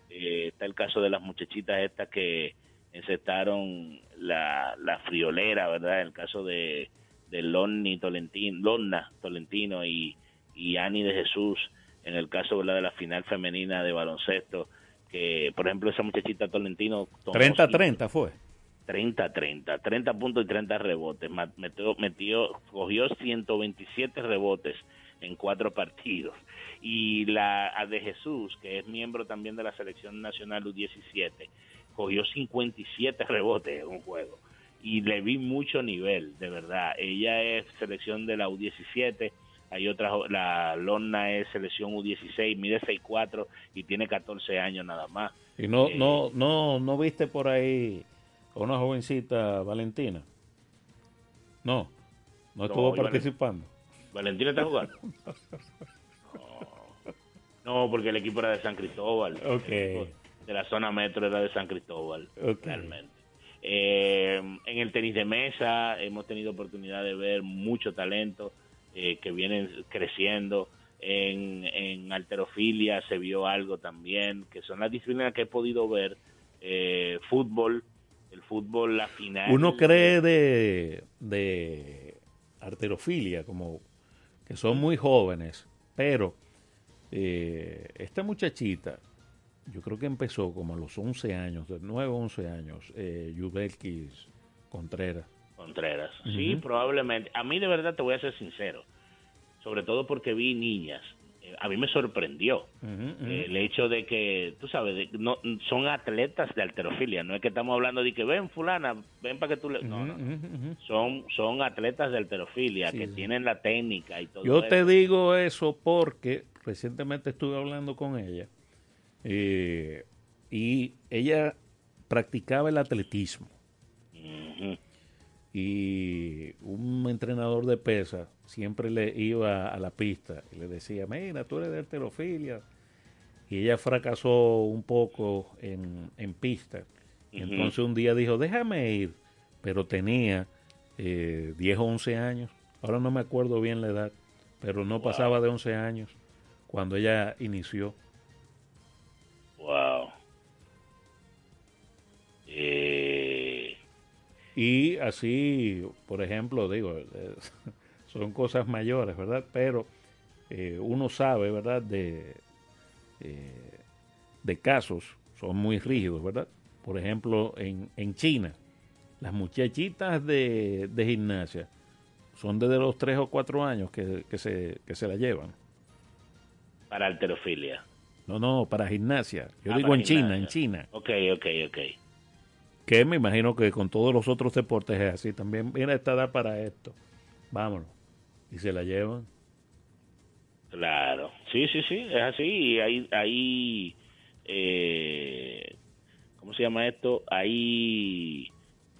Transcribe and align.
eh, 0.09 0.47
está 0.47 0.65
el 0.65 0.73
caso 0.73 1.01
de 1.01 1.09
las 1.09 1.21
muchachitas 1.21 1.79
estas 1.81 2.07
que 2.07 2.55
encestaron 2.93 3.99
la, 4.17 4.75
la 4.81 4.99
friolera, 4.99 5.67
¿verdad? 5.67 6.01
El 6.01 6.13
caso 6.13 6.43
de, 6.43 6.89
de 7.29 7.41
Lonni 7.41 7.97
Tolentino, 7.97 8.59
Lonna 8.61 9.11
Tolentino 9.21 9.85
y, 9.85 10.15
y 10.55 10.77
Ani 10.77 11.03
de 11.03 11.13
Jesús, 11.13 11.59
en 12.03 12.15
el 12.15 12.29
caso 12.29 12.57
¿verdad? 12.57 12.75
de 12.75 12.81
la 12.81 12.91
final 12.91 13.23
femenina 13.23 13.83
de 13.83 13.91
baloncesto, 13.91 14.67
que 15.09 15.51
por 15.55 15.67
ejemplo 15.67 15.89
esa 15.89 16.03
muchachita 16.03 16.47
Tolentino... 16.47 17.07
tomó 17.23 17.37
30-30 17.37 18.09
fue. 18.09 18.31
30-30, 18.87 19.81
30 19.81 20.13
puntos 20.15 20.43
y 20.43 20.47
30 20.47 20.77
rebotes. 20.77 21.29
Metió, 21.57 21.95
metió, 21.95 22.51
cogió 22.71 23.07
127 23.09 24.21
rebotes 24.21 24.75
en 25.21 25.35
cuatro 25.35 25.71
partidos. 25.73 26.35
Y 26.81 27.25
la 27.25 27.71
a 27.77 27.85
de 27.85 27.99
Jesús, 27.99 28.57
que 28.61 28.79
es 28.79 28.87
miembro 28.87 29.25
también 29.25 29.55
de 29.55 29.63
la 29.63 29.75
selección 29.75 30.21
nacional 30.21 30.63
U17, 30.63 31.31
cogió 31.95 32.25
57 32.25 33.23
rebotes 33.25 33.81
en 33.81 33.87
un 33.87 34.01
juego. 34.01 34.39
Y 34.83 35.01
le 35.01 35.21
vi 35.21 35.37
mucho 35.37 35.83
nivel, 35.83 36.37
de 36.39 36.49
verdad. 36.49 36.93
Ella 36.97 37.43
es 37.43 37.65
selección 37.77 38.25
de 38.25 38.37
la 38.37 38.49
U17, 38.49 39.31
hay 39.71 39.87
otra, 39.87 40.11
jo- 40.11 40.27
la 40.27 40.75
Lonna 40.75 41.31
es 41.31 41.47
selección 41.51 41.91
U16, 41.93 42.57
mide 42.57 42.79
6'4 42.81 43.47
y 43.73 43.83
tiene 43.83 44.07
14 44.07 44.59
años 44.59 44.85
nada 44.85 45.07
más. 45.07 45.31
Y 45.57 45.67
no, 45.67 45.87
Eh, 45.87 45.95
no, 45.95 46.29
no, 46.33 46.79
no 46.79 46.97
viste 46.97 47.25
por 47.27 47.47
ahí 47.47 48.03
a 48.55 48.59
una 48.59 48.77
jovencita 48.77 49.61
Valentina. 49.63 50.21
No, 51.63 51.89
no 52.55 52.65
estuvo 52.65 52.93
participando. 52.95 53.65
¿Valentina 54.13 54.49
está 54.51 54.63
jugando? 54.65 54.93
No. 55.01 55.33
No, 57.63 57.87
porque 57.91 58.09
el 58.09 58.15
equipo 58.15 58.39
era 58.39 58.49
de 58.49 58.61
San 58.61 58.75
Cristóbal. 58.75 59.35
Ok. 59.45 59.67
El 59.67 59.73
equipo 60.01 60.17
De 60.47 60.53
la 60.53 60.65
zona 60.65 60.91
metro 60.91 61.27
era 61.27 61.39
de 61.41 61.53
San 61.53 61.67
Cristóbal, 61.67 62.27
Ok. 62.43 62.65
realmente. 62.65 63.13
Eh, 63.61 64.41
en 64.65 64.77
el 64.79 64.91
tenis 64.91 65.13
de 65.13 65.25
mesa 65.25 66.01
hemos 66.01 66.25
tenido 66.25 66.51
oportunidad 66.51 67.03
de 67.03 67.13
ver 67.13 67.43
mucho 67.43 67.93
talento 67.93 68.51
eh, 68.95 69.17
que 69.17 69.31
vienen 69.31 69.85
creciendo. 69.89 70.69
En, 71.03 71.65
en 71.65 72.13
alterofilia 72.13 73.01
se 73.07 73.17
vio 73.17 73.47
algo 73.47 73.79
también, 73.79 74.45
que 74.51 74.61
son 74.61 74.81
las 74.81 74.91
disciplinas 74.91 75.33
que 75.33 75.43
he 75.43 75.45
podido 75.47 75.89
ver. 75.89 76.17
Eh, 76.61 77.17
fútbol, 77.27 77.83
el 78.31 78.41
fútbol, 78.43 78.97
la 78.97 79.07
final. 79.07 79.51
Uno 79.51 79.75
cree 79.75 80.21
de, 80.21 81.03
de 81.19 82.17
arterofilia, 82.59 83.43
como 83.43 83.81
que 84.45 84.55
son 84.55 84.77
muy 84.77 84.95
jóvenes, 84.95 85.67
pero 85.95 86.35
eh, 87.11 87.89
esta 87.95 88.23
muchachita, 88.23 88.99
yo 89.71 89.81
creo 89.81 89.97
que 89.97 90.05
empezó 90.05 90.53
como 90.53 90.75
a 90.75 90.77
los 90.77 90.97
11 90.97 91.35
años, 91.35 91.67
de 91.67 91.79
9 91.81 92.11
11 92.11 92.47
años, 92.49 92.93
eh, 92.95 93.33
Yubelkis 93.35 94.29
Contreras. 94.69 95.25
Contreras. 95.65 96.11
Sí, 96.23 96.55
probablemente. 96.61 97.29
A 97.33 97.43
mí 97.43 97.59
de 97.59 97.67
verdad 97.67 97.95
te 97.95 98.01
voy 98.01 98.15
a 98.15 98.19
ser 98.19 98.37
sincero, 98.37 98.83
sobre 99.63 99.83
todo 99.83 100.07
porque 100.07 100.33
vi 100.33 100.53
niñas. 100.55 101.01
Eh, 101.43 101.55
A 101.59 101.69
mí 101.69 101.77
me 101.77 101.87
sorprendió 101.87 102.65
eh, 102.83 103.45
el 103.47 103.55
hecho 103.57 103.87
de 103.89 104.05
que, 104.05 104.55
tú 104.59 104.67
sabes, 104.67 104.95
de- 104.95 105.17
no, 105.17 105.37
son 105.69 105.87
atletas 105.87 106.53
de 106.55 106.61
alterofilia. 106.63 107.23
No 107.23 107.35
es 107.35 107.41
que 107.41 107.47
estamos 107.49 107.73
hablando 107.75 108.03
de 108.03 108.13
que 108.13 108.23
ven 108.23 108.49
fulana, 108.49 108.95
ven 109.21 109.39
para 109.39 109.55
que 109.55 109.61
tú 109.61 109.69
le... 109.69 109.81
No, 109.83 110.05
no. 110.05 110.15
Son, 110.87 111.25
son 111.35 111.61
atletas 111.61 112.11
de 112.11 112.17
alterofilia 112.17 112.91
Sí, 112.91 112.97
que 112.99 113.07
sí. 113.07 113.13
tienen 113.13 113.43
la 113.45 113.61
técnica 113.61 114.19
y 114.21 114.27
todo 114.27 114.43
Yo 114.45 114.59
eso. 114.59 114.67
te 114.67 114.85
digo 114.85 115.35
eso 115.35 115.77
porque 115.83 116.43
recientemente 116.65 117.29
estuve 117.31 117.55
hablando 117.57 117.95
con 117.95 118.17
ella 118.19 118.47
eh, 119.23 120.03
y 120.49 120.93
ella 121.09 121.55
practicaba 122.07 122.69
el 122.69 122.77
atletismo. 122.77 123.47
Y 125.53 126.53
un 126.61 127.07
entrenador 127.09 127.65
de 127.65 127.77
pesa 127.77 128.29
siempre 128.45 128.89
le 128.89 129.09
iba 129.09 129.67
a 129.67 129.79
la 129.79 129.89
pista 129.89 130.43
y 130.51 130.55
le 130.55 130.67
decía, 130.67 131.07
mira, 131.07 131.43
tú 131.43 131.57
eres 131.57 131.71
de 131.71 131.79
alterofilia. 131.79 132.61
Y 133.49 133.59
ella 133.59 133.77
fracasó 133.77 134.63
un 134.63 134.83
poco 134.83 135.51
en, 135.61 136.09
en 136.17 136.33
pista. 136.33 136.83
Entonces 137.33 137.79
un 137.79 137.93
día 137.93 138.15
dijo, 138.15 138.37
déjame 138.37 138.91
ir. 138.93 139.13
Pero 139.61 139.85
tenía 139.85 140.47
eh, 140.97 141.53
10 141.57 141.77
o 141.79 141.83
11 141.83 142.17
años. 142.17 142.51
Ahora 142.81 142.99
no 142.99 143.11
me 143.11 143.19
acuerdo 143.19 143.61
bien 143.61 143.81
la 143.81 143.87
edad, 143.87 144.11
pero 144.59 144.85
no 144.85 145.01
pasaba 145.01 145.39
de 145.39 145.49
11 145.49 145.75
años 145.75 146.15
cuando 146.67 146.95
ella 146.95 147.35
inició. 147.39 147.93
Y 154.55 154.97
así, 154.97 155.85
por 156.07 156.21
ejemplo, 156.21 156.69
digo, 156.69 156.97
eh, 156.97 157.35
son 158.07 158.31
cosas 158.31 158.67
mayores, 158.67 159.15
¿verdad? 159.15 159.45
Pero 159.53 159.87
eh, 160.49 160.77
uno 160.81 161.09
sabe, 161.09 161.51
¿verdad? 161.51 161.81
De, 161.81 162.35
eh, 163.21 163.79
de 164.43 164.59
casos, 164.59 165.15
son 165.39 165.55
muy 165.57 165.79
rígidos, 165.79 166.23
¿verdad? 166.23 166.47
Por 166.83 166.97
ejemplo, 166.97 167.53
en, 167.57 167.89
en 167.95 168.13
China, 168.15 168.53
las 169.21 169.33
muchachitas 169.33 170.25
de, 170.25 170.89
de 170.91 171.05
gimnasia 171.05 171.67
son 172.35 172.59
desde 172.59 172.77
los 172.79 172.97
3 172.97 173.17
o 173.19 173.27
4 173.27 173.63
años 173.63 173.91
que, 173.91 174.25
que 174.29 174.37
se, 174.37 174.79
que 174.85 174.95
se 174.95 175.07
la 175.07 175.15
llevan. 175.15 175.53
para 176.89 177.05
alterofilia. 177.07 177.83
No, 178.27 178.39
no, 178.39 178.65
para 178.69 178.87
gimnasia. 178.87 179.47
Yo 179.63 179.73
Ah, 179.73 179.77
digo 179.77 179.93
en 179.95 180.03
China, 180.03 180.37
en. 180.37 180.47
China. 180.47 180.87
Ok, 180.91 181.09
ok, 181.33 181.45
ok. 181.67 181.77
Que 182.91 183.05
me 183.05 183.15
imagino 183.15 183.55
que 183.55 183.71
con 183.71 183.89
todos 183.89 184.13
los 184.13 184.27
otros 184.27 184.53
deportes 184.53 184.99
es 184.99 185.13
así. 185.13 185.31
También 185.31 185.71
viene 185.71 185.93
esta 185.93 186.11
edad 186.11 186.33
para 186.33 186.59
esto. 186.59 186.93
Vámonos. 187.49 187.87
Y 188.51 188.57
se 188.57 188.73
la 188.73 188.83
llevan. 188.83 189.25
Claro, 190.71 191.31
sí, 191.53 191.69
sí, 191.69 191.81
sí, 191.87 191.99
es 191.99 192.21
así. 192.21 192.43
Y 192.43 192.79
hay, 192.81 193.07
hay 193.11 193.95
eh, 194.43 195.77
¿cómo 196.41 196.53
se 196.53 196.63
llama 196.63 196.85
esto? 196.85 197.23
Hay 197.27 198.49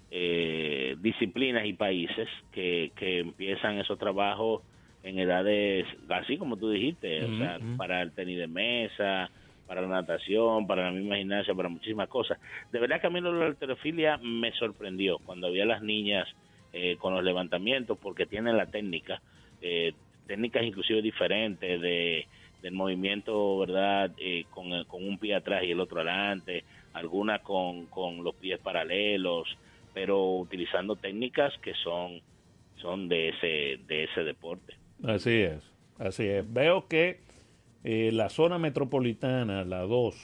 eh, 0.10 0.96
disciplinas 1.02 1.66
y 1.66 1.74
países 1.74 2.30
que, 2.54 2.94
que 2.96 3.20
empiezan 3.20 3.78
esos 3.78 4.00
trabajos 4.00 4.62
en 5.04 5.20
edades, 5.20 5.86
así 6.08 6.38
como 6.38 6.56
tú 6.56 6.70
dijiste, 6.70 7.26
o 7.26 7.38
sea, 7.38 7.60
para 7.76 8.02
el 8.04 8.14
tenis 8.14 8.38
de 8.38 8.48
mesa, 8.48 9.30
para 9.72 9.84
la 9.84 9.88
natación, 9.88 10.68
para 10.68 10.84
la 10.84 10.92
misma 10.92 11.16
gimnasia, 11.16 11.56
para 11.56 11.70
muchísimas 11.70 12.10
cosas. 12.10 12.38
De 12.74 12.78
verdad 12.78 13.00
que 13.00 13.08
a 13.08 13.10
mí 13.10 13.22
lo 13.22 13.32
de 13.32 13.40
la 13.40 13.46
alterofilia 13.46 14.18
me 14.18 14.52
sorprendió 14.52 15.18
cuando 15.20 15.50
vi 15.50 15.62
a 15.62 15.66
las 15.66 15.82
niñas 15.82 16.28
eh, 16.74 16.98
con 16.98 17.14
los 17.14 17.24
levantamientos, 17.24 17.98
porque 17.98 18.26
tienen 18.26 18.58
la 18.58 18.66
técnica, 18.66 19.22
eh, 19.62 19.94
técnicas 20.28 20.64
inclusive 20.64 21.02
diferentes 21.02 21.80
de 21.80 22.28
del 22.62 22.74
movimiento, 22.74 23.60
¿verdad? 23.60 24.12
Eh, 24.18 24.44
con, 24.50 24.84
con 24.84 25.08
un 25.08 25.18
pie 25.18 25.36
atrás 25.36 25.64
y 25.64 25.72
el 25.72 25.80
otro 25.80 26.02
adelante, 26.02 26.66
algunas 26.92 27.40
con, 27.40 27.86
con 27.86 28.26
los 28.26 28.36
pies 28.36 28.60
paralelos, 28.60 29.48
pero 29.94 30.36
utilizando 30.36 30.98
técnicas 30.98 31.58
que 31.60 31.74
son, 31.76 32.20
son 32.76 33.08
de, 33.08 33.30
ese, 33.30 33.80
de 33.88 34.04
ese 34.04 34.26
deporte. 34.26 34.76
Así 35.02 35.44
es. 35.44 35.64
Así 35.98 36.28
es. 36.28 36.52
Veo 36.52 36.90
que 36.90 37.22
eh, 37.84 38.12
la 38.14 38.30
zona 38.30 38.58
metropolitana, 38.58 39.64
la 39.64 39.82
2, 39.82 40.16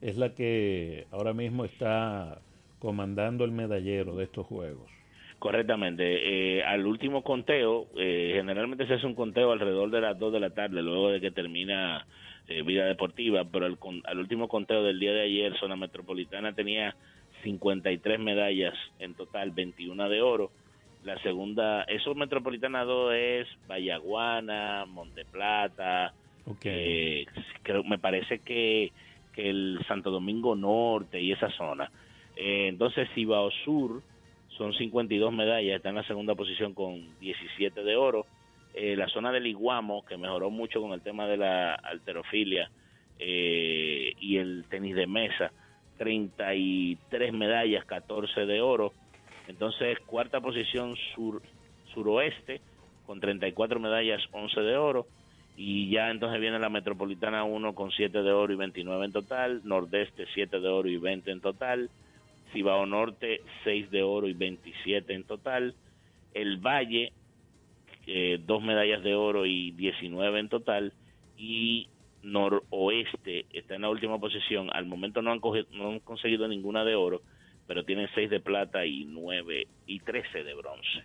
es 0.00 0.16
la 0.16 0.34
que 0.34 1.06
ahora 1.10 1.32
mismo 1.32 1.64
está 1.64 2.40
comandando 2.78 3.44
el 3.44 3.52
medallero 3.52 4.16
de 4.16 4.24
estos 4.24 4.46
juegos. 4.46 4.90
Correctamente. 5.38 6.58
Eh, 6.58 6.62
al 6.62 6.86
último 6.86 7.22
conteo, 7.22 7.86
eh, 7.98 8.32
generalmente 8.34 8.86
se 8.86 8.94
hace 8.94 9.06
un 9.06 9.14
conteo 9.14 9.52
alrededor 9.52 9.90
de 9.90 10.00
las 10.00 10.18
2 10.18 10.32
de 10.32 10.40
la 10.40 10.50
tarde, 10.50 10.82
luego 10.82 11.10
de 11.10 11.20
que 11.20 11.30
termina 11.30 12.06
eh, 12.48 12.62
vida 12.62 12.86
deportiva, 12.86 13.44
pero 13.44 13.66
al, 13.66 13.78
al 14.04 14.18
último 14.18 14.48
conteo 14.48 14.82
del 14.82 14.98
día 14.98 15.12
de 15.12 15.22
ayer, 15.22 15.54
Zona 15.58 15.76
Metropolitana 15.76 16.54
tenía 16.54 16.96
53 17.42 18.20
medallas 18.20 18.74
en 18.98 19.14
total, 19.14 19.50
21 19.50 20.08
de 20.08 20.22
oro. 20.22 20.50
La 21.04 21.20
segunda, 21.22 21.82
eso 21.82 22.14
Metropolitana 22.14 22.84
2 22.84 23.12
es 23.14 23.48
Vallaguana, 23.68 24.86
Monteplata, 24.86 26.14
Ok. 26.46 26.64
eh, 26.64 27.26
creo, 27.62 27.84
me 27.84 27.98
parece 27.98 28.40
que, 28.40 28.92
que 29.32 29.50
el 29.50 29.78
Santo 29.88 30.10
Domingo 30.10 30.54
Norte 30.54 31.20
y 31.20 31.32
esa 31.32 31.50
zona. 31.50 31.90
Eh, 32.36 32.66
entonces, 32.68 33.08
Cibao 33.14 33.50
Sur 33.64 34.02
son 34.56 34.72
52 34.72 35.32
medallas, 35.32 35.76
está 35.76 35.88
en 35.88 35.96
la 35.96 36.06
segunda 36.06 36.34
posición 36.34 36.74
con 36.74 37.18
17 37.20 37.82
de 37.82 37.96
oro. 37.96 38.26
Eh, 38.74 38.96
la 38.96 39.08
zona 39.08 39.30
del 39.30 39.46
Iguamo, 39.46 40.04
que 40.04 40.16
mejoró 40.16 40.50
mucho 40.50 40.80
con 40.80 40.92
el 40.92 41.00
tema 41.00 41.26
de 41.26 41.36
la 41.36 41.74
alterofilia 41.74 42.70
eh, 43.18 44.12
y 44.18 44.36
el 44.36 44.64
tenis 44.68 44.96
de 44.96 45.06
mesa, 45.06 45.52
33 45.98 47.32
medallas, 47.32 47.84
14 47.84 48.46
de 48.46 48.60
oro. 48.60 48.92
Entonces, 49.46 49.98
cuarta 50.06 50.40
posición 50.40 50.96
sur, 51.14 51.40
suroeste, 51.92 52.60
con 53.06 53.20
34 53.20 53.78
medallas, 53.78 54.22
11 54.32 54.60
de 54.60 54.76
oro. 54.76 55.06
Y 55.56 55.88
ya 55.90 56.10
entonces 56.10 56.40
viene 56.40 56.58
la 56.58 56.68
Metropolitana 56.68 57.44
1 57.44 57.74
con 57.74 57.90
7 57.92 58.22
de 58.22 58.32
oro 58.32 58.52
y 58.52 58.56
29 58.56 59.04
en 59.06 59.12
total. 59.12 59.60
Nordeste 59.64 60.26
7 60.34 60.58
de 60.60 60.68
oro 60.68 60.88
y 60.88 60.96
20 60.96 61.30
en 61.30 61.40
total. 61.40 61.90
Cibao 62.52 62.86
Norte 62.86 63.40
6 63.62 63.90
de 63.90 64.02
oro 64.02 64.26
y 64.28 64.32
27 64.32 65.12
en 65.14 65.24
total. 65.24 65.74
El 66.32 66.58
Valle, 66.58 67.12
eh, 68.06 68.40
dos 68.44 68.62
medallas 68.62 69.02
de 69.04 69.14
oro 69.14 69.46
y 69.46 69.70
19 69.72 70.40
en 70.40 70.48
total. 70.48 70.92
Y 71.36 71.88
Noroeste 72.22 73.46
está 73.52 73.76
en 73.76 73.82
la 73.82 73.90
última 73.90 74.18
posición. 74.18 74.70
Al 74.72 74.86
momento 74.86 75.22
no 75.22 75.30
han, 75.30 75.40
coge- 75.40 75.66
no 75.70 75.90
han 75.90 76.00
conseguido 76.00 76.48
ninguna 76.48 76.84
de 76.84 76.96
oro, 76.96 77.22
pero 77.68 77.84
tienen 77.84 78.08
6 78.14 78.28
de 78.30 78.40
plata 78.40 78.84
y 78.86 79.04
9 79.04 79.68
y 79.86 80.00
13 80.00 80.42
de 80.42 80.54
bronce. 80.54 81.04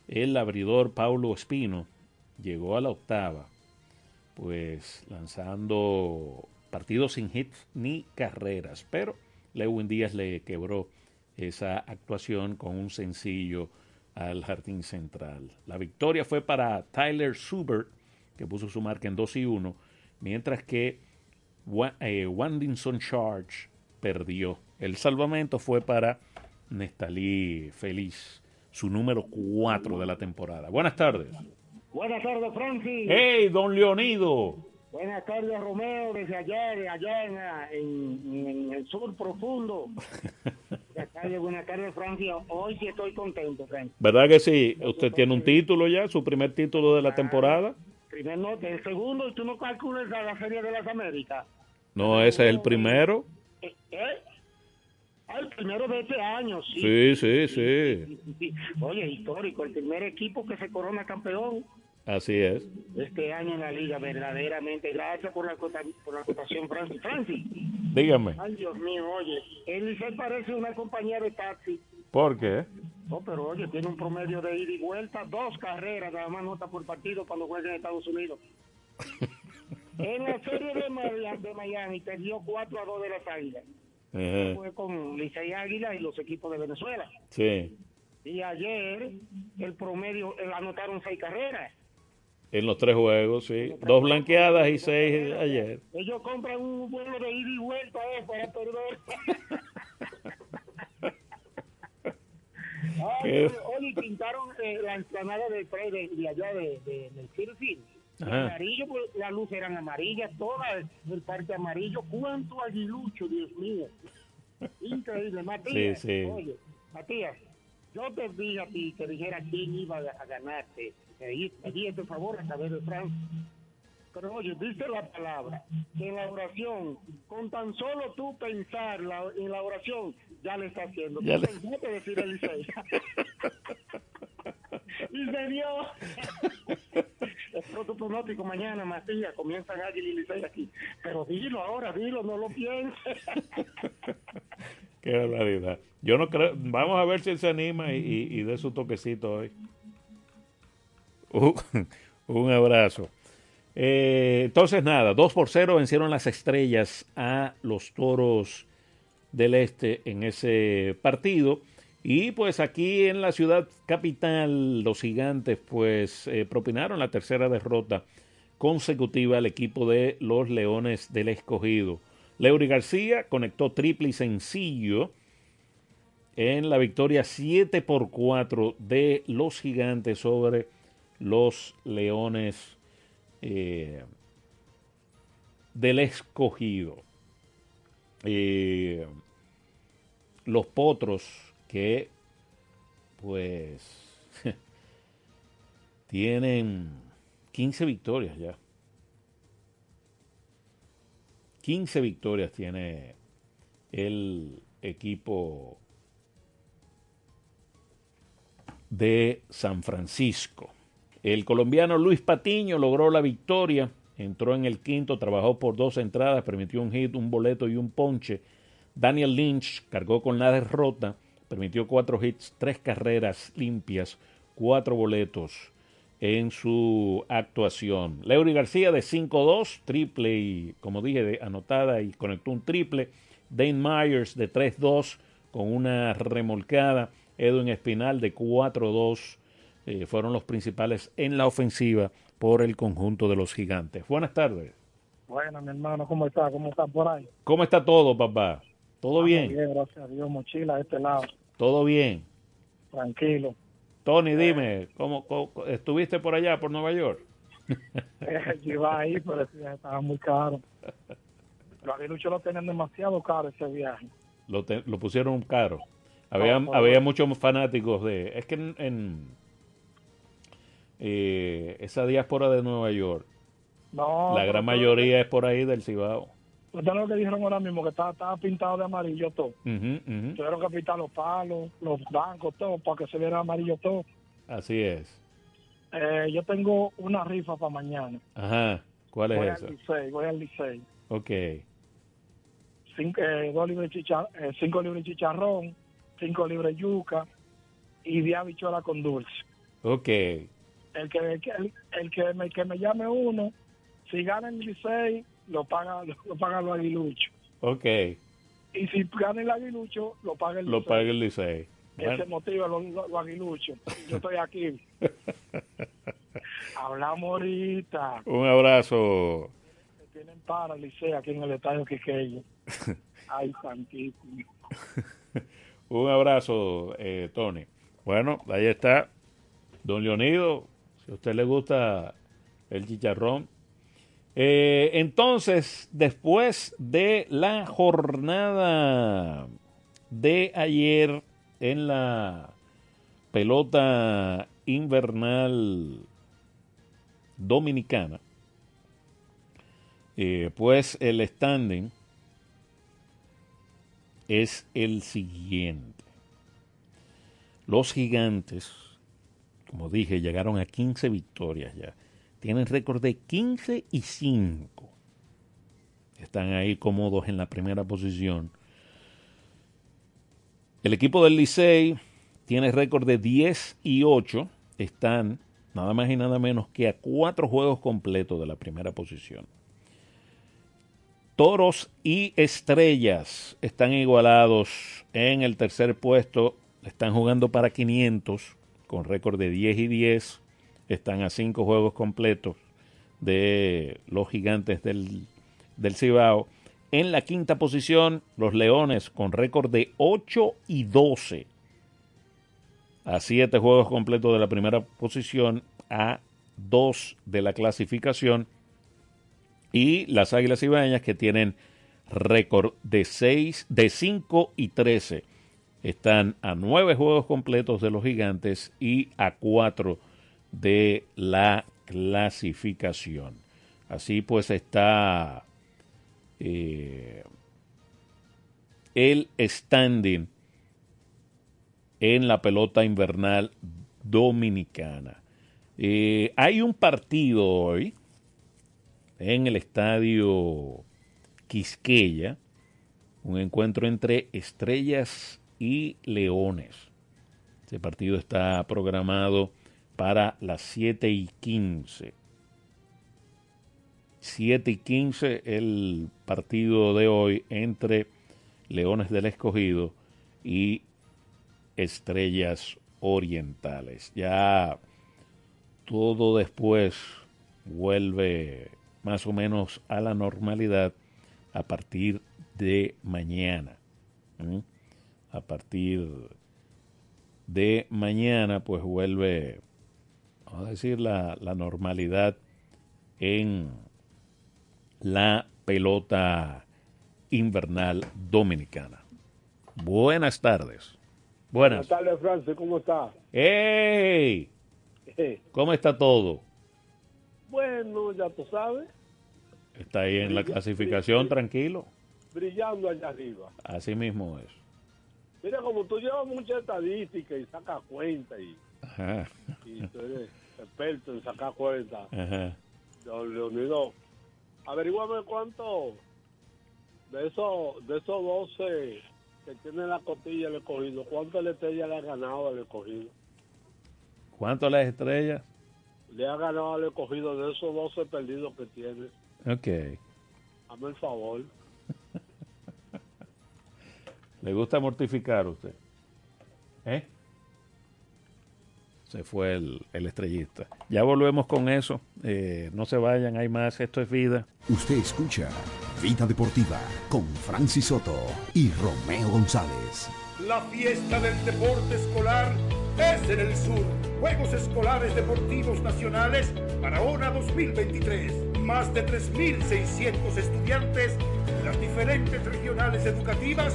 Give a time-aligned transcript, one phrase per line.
[0.09, 1.87] El abridor Paulo Espino
[2.43, 3.47] llegó a la octava,
[4.35, 9.15] pues lanzando partidos sin hits ni carreras, pero
[9.53, 10.89] Lewin Díaz le quebró
[11.37, 13.71] esa actuación con un sencillo
[14.17, 15.53] al jardín central.
[15.67, 17.87] La victoria fue para Tyler Subert,
[18.37, 19.73] que puso su marca en 2 y 1,
[20.19, 20.99] mientras que
[22.01, 23.69] eh, Wandinson Charge
[24.01, 24.59] perdió.
[24.81, 26.19] El salvamento fue para
[26.75, 30.69] Nestalí Feliz, su número 4 de la temporada.
[30.69, 31.29] Buenas tardes.
[31.93, 33.09] Buenas tardes, Francis.
[33.09, 34.57] ¡Hey, don Leonido!
[34.91, 39.89] Buenas tardes, Romeo, desde de allá en, en, el sur profundo.
[40.95, 42.37] buenas tardes, buenas tardes, Francia.
[42.49, 43.97] Hoy sí estoy contento, Francis.
[43.99, 44.77] ¿Verdad que sí?
[44.81, 47.75] ¿Usted tiene un título ya, su primer título de la temporada?
[48.09, 51.45] Primer no, el segundo, y tú no calculas a la Serie de las Américas.
[51.97, 53.25] No, ese es el primero.
[53.63, 53.75] ¿Eh?
[55.35, 56.81] Ah, el primero de este año, sí.
[56.81, 58.21] Sí, sí, sí.
[58.39, 58.55] sí.
[58.81, 61.65] Oye, histórico, el primer equipo que se corona campeón.
[62.07, 62.69] Así es.
[62.97, 64.93] Este año en la liga, verdaderamente.
[64.93, 67.03] Gracias por la, por la acotación, Francis.
[67.03, 67.45] Francis.
[67.95, 68.37] Dígame.
[68.39, 69.43] Ay, Dios mío, oye.
[69.67, 71.81] Él se parece una compañía de taxi.
[72.13, 72.65] ¿Por qué?
[73.09, 76.69] No, pero oye, tiene un promedio de ida y vuelta, dos carreras, nada más nota
[76.69, 78.39] por partido cuando juega en Estados Unidos.
[79.99, 83.65] en la serie de Miami, de Miami perdió 4 a 2 de las Águilas.
[84.15, 84.55] Ajá.
[84.55, 87.11] Fue con Licey Águila y los equipos de Venezuela.
[87.31, 87.77] Sí.
[88.25, 89.13] Y ayer
[89.59, 91.73] el promedio eh, anotaron seis carreras.
[92.53, 93.75] En los tres juegos, sí.
[93.81, 95.81] Dos blanqueadas y seis ayer.
[95.93, 98.99] Ellos compran un vuelo de ida y vuelta eh, para perder.
[103.23, 107.83] Ay, oye, pintaron eh, la explanada del de, de, allá de, de, del City
[108.33, 112.03] amarillo, pues, las luces eran amarillas, todas el parque amarillo.
[112.11, 113.87] ¿Cuánto aguilucho, Dios mío?
[114.81, 116.01] Increíble, Matías.
[116.01, 116.31] Sí, sí.
[116.31, 116.57] Oye,
[116.93, 117.37] Matías,
[117.95, 120.93] yo te dije a ti que dijera quién iba a ganarte.
[121.21, 123.17] Me di este favor a saber de Francia.
[124.15, 125.65] Pero oye, dice la palabra,
[125.99, 130.67] que en la oración, con tan solo tú pensar la- en la oración, ya le
[130.67, 131.21] está haciendo.
[131.21, 132.63] Ya le- pensaste decir el Licey.
[135.13, 135.65] y se dio.
[137.55, 140.69] Es tu pronóstico mañana, Matías, comienzan Águila y Licey aquí.
[141.05, 142.99] Pero dilo ahora, dilo, no lo pienses.
[145.01, 145.79] Qué barbaridad.
[146.03, 146.53] Yo no creo.
[146.57, 149.53] Vamos a ver si él se anima y, y, y dé su toquecito hoy.
[152.27, 153.09] Un abrazo.
[153.77, 158.67] Eh, entonces, nada, 2 por 0 vencieron las estrellas a los toros
[159.33, 161.61] del este en ese partido.
[162.03, 168.05] Y pues aquí en la ciudad capital, los gigantes pues eh, propinaron la tercera derrota
[168.59, 172.01] consecutiva al equipo de los Leones del Escogido.
[172.39, 175.13] Leury García conectó triple y sencillo
[176.37, 180.69] en la victoria 7 por 4 de los gigantes sobre
[181.19, 182.74] los Leones
[183.47, 184.03] eh,
[185.75, 187.03] del Escogido.
[188.23, 189.07] Eh,
[190.47, 191.29] los potros
[191.69, 192.09] que
[193.21, 193.83] pues
[196.07, 196.91] tienen
[197.53, 198.57] 15 victorias ya.
[201.61, 203.15] 15 victorias tiene
[203.93, 205.77] el equipo
[208.89, 210.74] de San Francisco.
[211.25, 216.45] El colombiano Luis Patiño logró la victoria, entró en el quinto, trabajó por dos entradas,
[216.45, 218.43] permitió un hit, un boleto y un ponche.
[218.95, 221.17] Daniel Lynch cargó con la derrota,
[221.49, 224.19] permitió cuatro hits, tres carreras limpias,
[224.55, 225.73] cuatro boletos
[226.21, 228.21] en su actuación.
[228.23, 233.09] Leury García de 5-2, triple y, como dije, de anotada y conectó un triple.
[233.49, 235.17] Dane Myers de 3-2
[235.53, 237.13] con una remolcada.
[237.39, 239.39] Edwin Espinal de 4-2
[239.87, 244.07] eh, fueron los principales en la ofensiva por el conjunto de los gigantes.
[244.09, 244.73] Buenas tardes.
[245.29, 246.51] Bueno, mi hermano, ¿cómo está?
[246.51, 247.29] ¿Cómo está por ahí?
[247.45, 248.63] ¿Cómo está todo, papá?
[249.01, 249.49] ¿Todo bien?
[249.49, 250.29] Bien, gracias a Dios.
[250.31, 251.23] Mochila de este lado.
[251.57, 252.25] ¿Todo bien?
[252.91, 253.55] Tranquilo.
[254.03, 257.21] Tony, dime, ¿cómo, cómo- estuviste por allá, por Nueva York?
[258.63, 260.61] Yo iba ahí, pero estaba muy caro.
[261.83, 264.07] Los aguiluchos lo tenían demasiado caro ese viaje.
[264.49, 265.81] Lo, te- lo pusieron caro.
[266.31, 268.39] Había, No, había muchos fanáticos de...
[268.39, 269.29] Es que en, en,
[271.01, 273.27] eh, esa diáspora de Nueva York,
[273.93, 276.29] No, la gran mayoría es por ahí del Cibao.
[276.73, 279.55] Ustedes lo que dijeron ahora mismo, que estaba, estaba pintado de amarillo todo.
[279.65, 280.35] Ujú, ujú.
[280.35, 284.05] Tuvieron que pintar los palos, los bancos, todo, para que se viera amarillo todo.
[284.49, 285.23] Así es.
[285.93, 288.19] Eh, yo tengo una rifa para mañana.
[288.35, 288.83] Ajá.
[289.11, 289.71] ¿Cuál voy es al esa?
[289.95, 290.83] Licey, voy al Licey.
[291.09, 291.31] Ok.
[292.97, 295.75] Cinco, eh, dos libres de chicha- eh, cinco libres chicharrón,
[296.19, 297.27] cinco libres yuca
[298.05, 299.31] y de habichuela con dulce.
[299.83, 300.09] Ok.
[300.95, 303.53] El que, el, el, que, me, que me llame uno,
[304.11, 307.33] si gana el Licey, lo paga, lo paga los aguiluchos.
[307.61, 307.85] Ok.
[308.75, 310.89] Y si gana el aguilucho, lo paga el Lo Licey.
[310.89, 311.69] paga el Licey.
[311.97, 313.79] Ese Bueno, motivo los, los aguiluchos.
[314.09, 314.81] Yo estoy aquí.
[316.77, 318.23] Hablamos ahorita.
[318.27, 319.51] un abrazo.
[320.13, 322.43] Tienen para el Licey aquí en el estadio Quiqueyo.
[323.29, 324.45] Ay, santísimo.
[325.89, 327.65] Un abrazo, eh, Tony.
[328.05, 329.09] Bueno, ahí está.
[329.83, 330.67] Don Leonido,
[331.05, 332.15] si a usted le gusta
[332.71, 333.49] el chicharrón.
[334.37, 339.47] Eh, entonces, después de la jornada
[340.11, 341.23] de ayer
[341.61, 342.51] en la
[343.31, 346.01] pelota invernal
[347.37, 348.21] dominicana,
[350.17, 351.91] eh, pues el standing
[354.29, 356.05] es el siguiente.
[357.67, 358.73] Los gigantes,
[359.75, 361.97] como dije, llegaron a 15 victorias ya.
[362.39, 364.89] Tienen récord de 15 y 5.
[366.21, 368.53] Están ahí cómodos en la primera posición.
[370.85, 371.99] El equipo del Licey
[372.45, 374.49] tiene récord de 10 y 8.
[374.79, 375.41] Están
[375.75, 379.45] nada más y nada menos que a cuatro juegos completos de la primera posición.
[381.35, 386.57] Toros y Estrellas están igualados en el tercer puesto.
[386.85, 388.57] Están jugando para 500
[388.95, 390.41] con récord de 10 y 10.
[390.89, 392.55] Están a cinco juegos completos
[393.21, 395.27] de los gigantes del,
[395.77, 396.47] del Cibao.
[396.93, 401.49] En la quinta posición, los Leones con récord de 8 y 12.
[403.05, 406.21] A siete juegos completos de la primera posición, a
[406.57, 408.47] dos de la clasificación
[409.73, 411.57] y las Águilas Ibañas que tienen
[412.09, 415.25] récord de 6, de 5 y 13.
[415.85, 419.99] Están a 9 juegos completos de los gigantes y a 4
[420.51, 423.35] de la clasificación.
[423.91, 425.45] Así pues está
[426.41, 427.23] eh,
[428.95, 430.27] el standing
[432.01, 433.51] en la pelota invernal
[434.03, 435.23] dominicana.
[435.77, 437.93] Eh, hay un partido hoy
[439.19, 440.83] en el estadio
[441.47, 442.39] Quisqueya,
[443.23, 446.91] un encuentro entre estrellas y leones.
[447.67, 449.51] Ese partido está programado
[449.97, 452.15] para las 7 y 15.
[454.21, 458.07] 7 y 15 el partido de hoy entre
[458.69, 459.93] Leones del Escogido
[460.43, 460.83] y
[461.77, 464.13] Estrellas Orientales.
[464.15, 464.79] Ya
[465.85, 466.97] todo después
[467.65, 468.71] vuelve
[469.03, 470.95] más o menos a la normalidad
[471.53, 472.23] a partir
[472.57, 473.77] de mañana.
[475.35, 476.29] A partir
[477.49, 479.63] de mañana pues vuelve,
[480.45, 482.37] vamos a decir, la, la normalidad
[483.19, 483.71] en
[485.01, 486.65] la pelota
[487.31, 489.03] invernal dominicana.
[489.75, 490.97] Buenas tardes.
[491.51, 491.89] Buenas.
[491.89, 493.13] Buenas tardes, Francis, ¿cómo está?
[493.33, 494.49] ¡Hey!
[495.51, 496.43] ¿Cómo está todo?
[497.49, 498.89] Bueno, ya tú sabes,
[499.79, 501.87] Está ahí en la clasificación, tranquilo.
[502.33, 503.51] brillando allá arriba.
[503.65, 504.64] Así mismo es.
[505.45, 509.29] Mira, como tú llevas mucha estadística y sacas cuenta y, Ajá.
[509.67, 512.57] y tú eres experto en sacar cuenta, Ajá.
[513.05, 513.93] don Leonido,
[514.65, 515.97] averíguame cuánto
[517.13, 518.25] de esos de esos
[518.57, 519.03] 12
[519.45, 523.11] que tiene la costilla el escogido, ¿cuánto el estrella le ha ganado al escogido?
[524.39, 525.43] ¿Cuánto las estrellas?
[526.17, 529.09] Le ha ganado al escogido de esos 12 perdidos que tiene.
[529.45, 529.99] Ok.
[530.71, 531.43] Hazme el favor.
[534.45, 535.75] ¿Le gusta mortificar a usted?
[536.85, 537.03] ¿Eh?
[539.09, 540.67] Se fue el, el estrellista.
[540.91, 542.03] Ya volvemos con eso.
[542.23, 543.81] Eh, no se vayan, hay más.
[543.81, 544.47] Esto es vida.
[544.69, 545.49] Usted escucha
[546.03, 546.79] Vida Deportiva
[547.09, 548.15] con Francis Soto
[548.53, 550.11] y Romeo González.
[550.47, 552.53] La fiesta del deporte escolar
[552.99, 553.85] es en el sur.
[554.21, 558.59] Juegos Escolares Deportivos Nacionales Barahona 2023.
[558.61, 563.75] Más de 3.600 estudiantes de las diferentes regionales educativas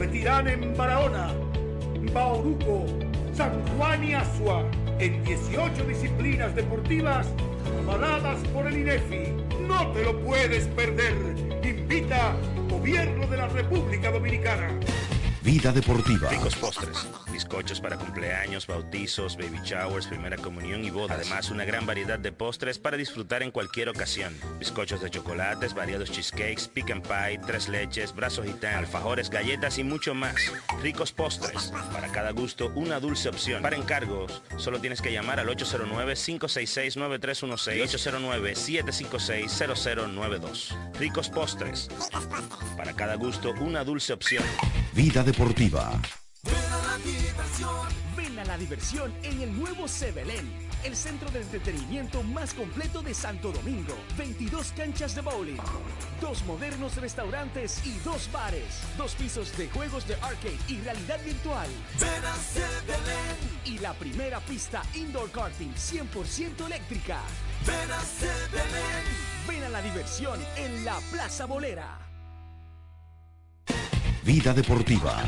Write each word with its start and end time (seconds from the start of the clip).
competirán 0.00 0.48
en 0.48 0.74
Barahona, 0.78 1.30
Bauruco, 2.14 2.86
San 3.34 3.50
Juan 3.76 4.02
y 4.02 4.14
Asua 4.14 4.64
en 4.98 5.22
18 5.24 5.84
disciplinas 5.84 6.54
deportivas 6.54 7.26
avaladas 7.82 8.38
por 8.48 8.66
el 8.66 8.78
INEFI. 8.78 9.34
No 9.68 9.92
te 9.92 10.02
lo 10.02 10.18
puedes 10.20 10.68
perder. 10.68 11.12
Invita 11.62 12.34
Gobierno 12.70 13.26
de 13.26 13.36
la 13.36 13.48
República 13.48 14.10
Dominicana. 14.10 14.70
Vida 15.42 15.72
Deportiva. 15.72 16.28
Ricos 16.28 16.54
postres, 16.56 17.06
bizcochos 17.32 17.80
para 17.80 17.96
cumpleaños, 17.96 18.66
bautizos, 18.66 19.38
baby 19.38 19.58
showers, 19.64 20.06
primera 20.06 20.36
comunión 20.36 20.84
y 20.84 20.90
bodas. 20.90 21.18
Además, 21.18 21.50
una 21.50 21.64
gran 21.64 21.86
variedad 21.86 22.18
de 22.18 22.30
postres 22.30 22.78
para 22.78 22.98
disfrutar 22.98 23.42
en 23.42 23.50
cualquier 23.50 23.88
ocasión. 23.88 24.36
Bizcochos 24.58 25.00
de 25.00 25.08
chocolates, 25.08 25.72
variados 25.72 26.10
cheesecakes, 26.10 26.68
pick 26.68 26.90
and 26.90 27.02
pie, 27.02 27.40
tres 27.46 27.70
leches, 27.70 28.14
brazos 28.14 28.44
gitán, 28.44 28.74
alfajores, 28.74 29.30
galletas 29.30 29.78
y 29.78 29.84
mucho 29.84 30.14
más. 30.14 30.34
Ricos 30.82 31.12
postres. 31.12 31.72
Para 31.90 32.12
cada 32.12 32.32
gusto, 32.32 32.70
una 32.74 33.00
dulce 33.00 33.30
opción. 33.30 33.62
Para 33.62 33.76
encargos, 33.76 34.42
solo 34.58 34.78
tienes 34.78 35.00
que 35.00 35.10
llamar 35.10 35.40
al 35.40 35.48
809-566-9316 35.48 37.76
y 37.76 37.80
809-756-0092. 37.80 40.76
Ricos 40.98 41.30
postres. 41.30 41.88
Para 42.76 42.92
cada 42.92 43.14
gusto, 43.14 43.54
una 43.60 43.84
dulce 43.84 44.12
opción. 44.12 44.44
Vida 44.92 45.22
Deportiva. 45.30 45.92
Ven 48.16 48.36
a 48.40 48.44
la 48.44 48.58
diversión 48.58 49.14
en 49.22 49.40
el 49.40 49.56
nuevo 49.56 49.86
Sebelén, 49.86 50.52
el 50.82 50.96
centro 50.96 51.30
de 51.30 51.42
entretenimiento 51.42 52.24
más 52.24 52.52
completo 52.52 53.00
de 53.00 53.14
Santo 53.14 53.52
Domingo. 53.52 53.94
22 54.18 54.72
canchas 54.72 55.14
de 55.14 55.20
bowling, 55.20 55.60
dos 56.20 56.44
modernos 56.46 56.96
restaurantes 56.96 57.80
y 57.86 57.96
dos 58.00 58.28
bares, 58.32 58.82
dos 58.98 59.14
pisos 59.14 59.56
de 59.56 59.68
juegos 59.68 60.08
de 60.08 60.16
arcade 60.16 60.58
y 60.66 60.80
realidad 60.80 61.20
virtual. 61.24 61.68
Ven 62.00 62.24
a 62.24 62.34
Sebelén. 62.34 63.36
Y 63.66 63.78
la 63.78 63.94
primera 63.94 64.40
pista 64.40 64.82
indoor 64.94 65.30
karting 65.30 65.72
100% 65.74 66.66
eléctrica. 66.66 67.20
Ven 67.64 67.92
a 67.92 68.00
Sebelén. 68.00 69.04
Ven 69.46 69.62
a 69.62 69.68
la 69.68 69.80
diversión 69.80 70.40
en 70.56 70.84
la 70.84 70.98
Plaza 71.12 71.46
Bolera. 71.46 72.09
Vida 74.32 74.54
Deportiva. 74.54 75.24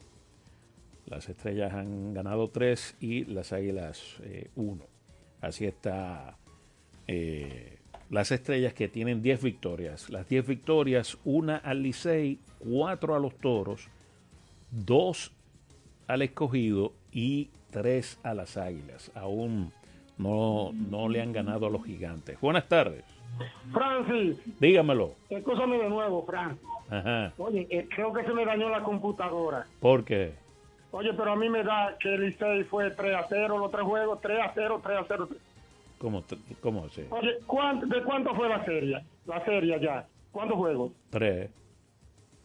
Las 1.06 1.30
estrellas 1.30 1.74
han 1.74 2.14
ganado 2.14 2.50
3 2.50 2.98
y 3.00 3.26
las 3.26 3.54
águilas 3.54 4.18
1. 4.56 4.84
Así 5.42 5.66
está 5.66 6.38
eh, 7.08 7.78
las 8.10 8.32
estrellas 8.32 8.74
que 8.74 8.88
tienen 8.88 9.22
10 9.22 9.44
victorias. 9.44 10.10
Las 10.10 10.28
10 10.28 10.48
victorias, 10.48 11.18
una 11.24 11.58
al 11.58 11.84
Licey, 11.84 12.40
4 12.60 13.16
a 13.16 13.20
los 13.20 13.36
toros, 13.38 13.90
2 14.72 15.32
al 16.08 16.22
escogido 16.22 16.94
y 17.12 17.50
3 17.72 18.20
a 18.24 18.34
las 18.34 18.58
águilas. 18.58 19.12
Aún 19.16 19.72
no, 20.18 20.72
no 20.74 21.10
le 21.10 21.22
han 21.22 21.34
ganado 21.34 21.68
a 21.68 21.70
los 21.70 21.84
gigantes. 21.86 22.40
Buenas 22.40 22.68
tardes. 22.68 23.04
Francis, 23.74 24.38
Dígamelo. 24.60 25.14
escúchame 25.30 25.78
de 25.78 25.90
nuevo, 25.90 26.26
Fran. 26.26 26.58
Ajá. 26.90 27.34
Oye, 27.38 27.68
eh, 27.70 27.88
creo 27.94 28.14
que 28.14 28.24
se 28.24 28.34
me 28.34 28.46
dañó 28.46 28.70
la 28.70 28.82
computadora. 28.84 29.66
¿Por 29.80 30.06
qué? 30.06 30.34
Oye, 30.98 31.14
pero 31.14 31.34
a 31.34 31.36
mí 31.36 31.50
me 31.50 31.62
da 31.62 31.98
que 32.00 32.14
el 32.14 32.22
Licey 32.22 32.64
fue 32.64 32.90
3 32.92 33.16
a 33.16 33.26
0 33.28 33.58
los 33.58 33.70
tres 33.70 33.84
juegos, 33.84 34.22
3 34.22 34.40
a 34.40 34.52
0, 34.56 34.80
3 34.82 34.98
a 35.00 35.04
0. 35.10 35.28
¿Cómo, 35.98 36.24
cómo? 36.62 36.88
Oye, 37.10 37.38
¿cuán- 37.46 37.82
¿de 37.90 38.02
cuánto 38.04 38.34
fue 38.34 38.48
la 38.48 38.64
serie? 38.64 39.04
La 39.26 39.44
serie 39.44 39.78
ya. 39.82 40.06
¿Cuántos 40.32 40.56
juegos? 40.58 40.94
Tres. 41.10 41.52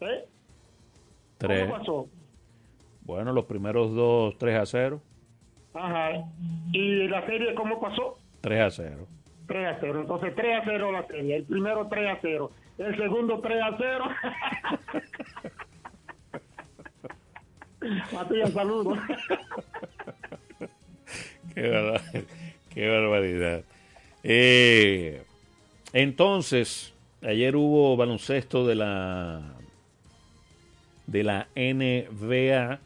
¿Eh? 0.00 0.24
Tres. 1.38 1.62
¿Cómo 1.68 1.78
pasó? 1.78 2.08
Bueno, 3.02 3.32
los 3.32 3.44
primeros 3.44 3.94
dos, 3.94 4.36
3 4.38 4.58
a 4.58 4.66
0. 4.66 5.00
Ajá. 5.72 6.10
¿Y 6.72 7.06
la 7.06 7.24
serie 7.26 7.54
cómo 7.54 7.80
pasó? 7.80 8.18
3 8.40 8.62
a 8.62 8.70
0. 8.70 9.06
3 9.46 9.66
a 9.68 9.78
0. 9.80 10.00
Entonces 10.00 10.34
3 10.34 10.60
a 10.60 10.64
0 10.64 10.90
la 10.90 11.06
serie. 11.06 11.36
El 11.36 11.44
primero 11.44 11.86
3 11.88 12.08
a 12.10 12.18
0. 12.20 12.50
El 12.78 12.96
segundo 12.96 13.38
3 13.40 13.62
a 13.62 13.76
0. 13.78 14.04
Matías, 18.12 18.52
saludos. 18.52 18.98
Qué, 21.54 21.62
barbar- 21.68 22.24
qué 22.72 22.88
barbaridad. 22.88 23.64
Eh, 24.22 25.22
entonces, 25.92 26.92
ayer 27.22 27.56
hubo 27.56 27.96
baloncesto 27.96 28.66
de 28.66 28.74
la 28.76 29.42
de 31.06 31.24
la 31.24 31.48
NBA. 31.56 32.78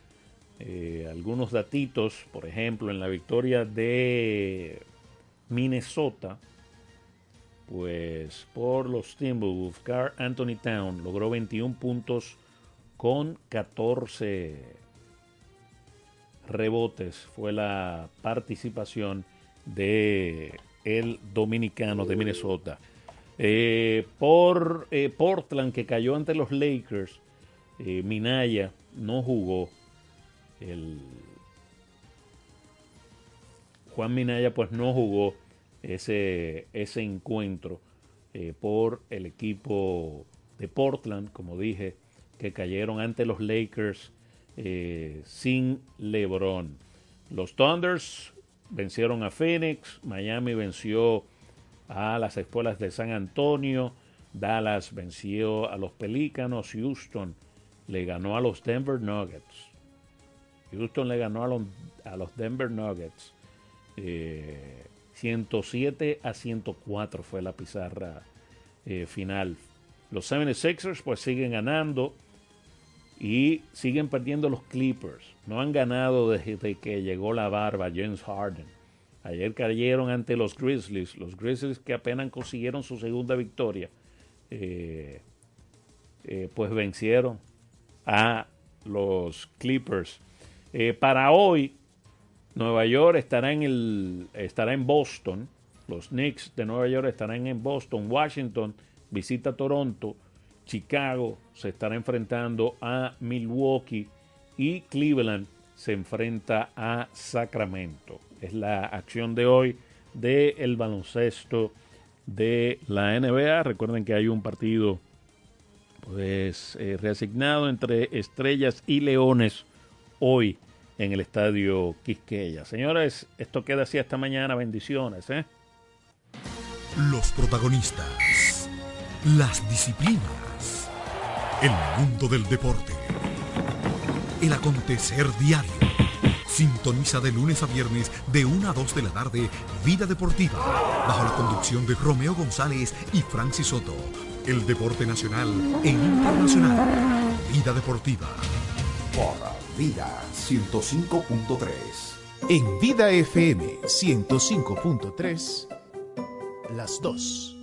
eh, 0.60 1.06
algunos 1.10 1.50
datitos, 1.50 2.24
por 2.32 2.46
ejemplo, 2.46 2.90
en 2.90 3.00
la 3.00 3.08
victoria 3.08 3.64
de 3.66 4.80
Minnesota, 5.50 6.38
pues 7.68 8.46
por 8.54 8.88
los 8.88 9.16
Timberwolves, 9.16 9.78
Carl 9.82 10.12
Anthony 10.18 10.56
Town 10.62 11.02
logró 11.02 11.28
21 11.30 11.74
puntos 11.74 12.36
con 12.96 13.38
14 13.50 14.56
rebotes 16.48 17.16
fue 17.34 17.52
la 17.52 18.08
participación 18.22 19.24
de 19.66 20.58
el 20.84 21.18
dominicano 21.32 22.04
de 22.04 22.16
Minnesota. 22.16 22.78
Eh, 23.38 24.06
por 24.18 24.86
eh, 24.90 25.08
Portland 25.08 25.72
que 25.72 25.86
cayó 25.86 26.14
ante 26.14 26.34
los 26.34 26.52
Lakers, 26.52 27.20
eh, 27.78 28.02
Minaya 28.04 28.72
no 28.96 29.22
jugó. 29.22 29.68
El 30.60 31.00
Juan 33.90 34.14
Minaya 34.14 34.52
pues 34.54 34.70
no 34.72 34.92
jugó 34.92 35.34
ese, 35.82 36.66
ese 36.72 37.02
encuentro 37.02 37.80
por 38.60 39.00
el 39.10 39.26
equipo 39.26 40.26
de 40.58 40.66
Portland, 40.66 41.30
como 41.30 41.56
dije, 41.56 41.94
que 42.36 42.52
cayeron 42.52 42.98
ante 42.98 43.24
los 43.26 43.38
Lakers 43.38 44.10
eh, 44.56 45.22
sin 45.24 45.80
LeBron. 45.98 46.76
Los 47.30 47.54
Thunders 47.54 48.32
vencieron 48.70 49.22
a 49.22 49.30
Phoenix, 49.30 50.00
Miami 50.02 50.54
venció 50.54 51.24
a 51.88 52.18
las 52.18 52.36
escuelas 52.36 52.78
de 52.78 52.90
San 52.90 53.10
Antonio, 53.12 53.92
Dallas 54.32 54.94
venció 54.94 55.70
a 55.70 55.76
los 55.76 55.92
Pelícanos, 55.92 56.72
Houston 56.72 57.34
le 57.86 58.04
ganó 58.04 58.36
a 58.36 58.40
los 58.40 58.62
Denver 58.62 59.00
Nuggets. 59.00 59.70
Houston 60.72 61.08
le 61.08 61.18
ganó 61.18 61.44
a 61.44 61.48
los, 61.48 61.62
a 62.04 62.16
los 62.16 62.36
Denver 62.36 62.70
Nuggets. 62.70 63.32
eh, 63.96 64.84
107 65.14 66.20
a 66.22 66.34
104 66.34 67.22
fue 67.22 67.40
la 67.40 67.52
pizarra 67.52 68.22
eh, 68.84 69.06
final. 69.06 69.56
Los 70.10 70.30
76ers 70.30 71.02
pues 71.02 71.20
siguen 71.20 71.52
ganando 71.52 72.14
y 73.18 73.62
siguen 73.72 74.08
perdiendo 74.08 74.48
los 74.48 74.62
Clippers. 74.62 75.24
No 75.46 75.60
han 75.60 75.72
ganado 75.72 76.30
desde 76.30 76.74
que 76.76 77.02
llegó 77.02 77.32
la 77.32 77.48
barba 77.48 77.90
James 77.94 78.22
Harden. 78.22 78.66
Ayer 79.22 79.54
cayeron 79.54 80.10
ante 80.10 80.36
los 80.36 80.54
Grizzlies, 80.54 81.16
los 81.16 81.36
Grizzlies 81.36 81.78
que 81.78 81.94
apenas 81.94 82.30
consiguieron 82.30 82.82
su 82.82 82.98
segunda 82.98 83.34
victoria, 83.34 83.88
eh, 84.50 85.22
eh, 86.24 86.48
pues 86.54 86.70
vencieron 86.70 87.38
a 88.04 88.46
los 88.84 89.48
Clippers. 89.58 90.20
Eh, 90.74 90.92
para 90.92 91.30
hoy, 91.30 91.74
Nueva 92.54 92.84
York 92.84 93.16
estará 93.16 93.52
en, 93.52 93.62
el, 93.62 94.28
estará 94.34 94.74
en 94.74 94.86
Boston. 94.86 95.48
Los 95.88 96.08
Knicks 96.08 96.52
de 96.54 96.66
Nueva 96.66 96.88
York 96.88 97.08
estarán 97.08 97.46
en 97.46 97.62
Boston. 97.62 98.10
Washington 98.10 98.74
visita 99.10 99.56
Toronto. 99.56 100.16
Chicago 100.66 101.38
se 101.54 101.70
estará 101.70 101.94
enfrentando 101.94 102.76
a 102.80 103.14
Milwaukee. 103.20 104.08
Y 104.56 104.82
Cleveland 104.82 105.46
se 105.74 105.92
enfrenta 105.92 106.70
a 106.76 107.08
Sacramento. 107.12 108.20
Es 108.40 108.52
la 108.52 108.84
acción 108.84 109.34
de 109.34 109.46
hoy 109.46 109.78
del 110.12 110.76
baloncesto 110.76 111.72
de 112.26 112.78
la 112.86 113.18
NBA. 113.18 113.62
Recuerden 113.62 114.04
que 114.04 114.14
hay 114.14 114.28
un 114.28 114.42
partido 114.42 115.00
pues 116.00 116.76
eh, 116.78 116.98
reasignado 117.00 117.68
entre 117.68 118.08
Estrellas 118.12 118.82
y 118.86 119.00
Leones 119.00 119.64
hoy 120.20 120.58
en 120.98 121.12
el 121.12 121.20
estadio 121.20 121.94
Quisqueya. 122.02 122.64
Señores, 122.64 123.26
esto 123.38 123.64
queda 123.64 123.82
así 123.82 123.98
hasta 123.98 124.16
mañana. 124.16 124.54
Bendiciones. 124.54 125.28
¿eh? 125.30 125.44
Los 127.10 127.32
protagonistas, 127.32 128.68
las 129.36 129.68
disciplinas, 129.68 130.20
el 131.64 131.72
mundo 131.98 132.28
del 132.28 132.44
deporte. 132.44 132.92
El 134.42 134.52
acontecer 134.52 135.26
diario. 135.38 135.72
Sintoniza 136.46 137.20
de 137.20 137.32
lunes 137.32 137.62
a 137.62 137.66
viernes 137.66 138.12
de 138.30 138.44
1 138.44 138.68
a 138.68 138.74
2 138.74 138.94
de 138.94 139.00
la 139.00 139.08
tarde 139.08 139.48
Vida 139.82 140.04
Deportiva, 140.04 140.58
bajo 141.08 141.24
la 141.24 141.34
conducción 141.34 141.86
de 141.86 141.94
Romeo 141.94 142.34
González 142.34 142.92
y 143.14 143.22
Francis 143.22 143.68
Soto. 143.68 143.96
El 144.44 144.66
deporte 144.66 145.06
nacional 145.06 145.48
e 145.82 145.88
internacional. 145.88 147.34
Vida 147.50 147.72
Deportiva. 147.72 148.28
Por 149.14 149.34
Vida 149.78 150.22
105.3. 150.34 151.68
En 152.50 152.78
Vida 152.78 153.08
FM 153.08 153.80
105.3, 153.84 155.68
las 156.74 157.00
2 157.00 157.53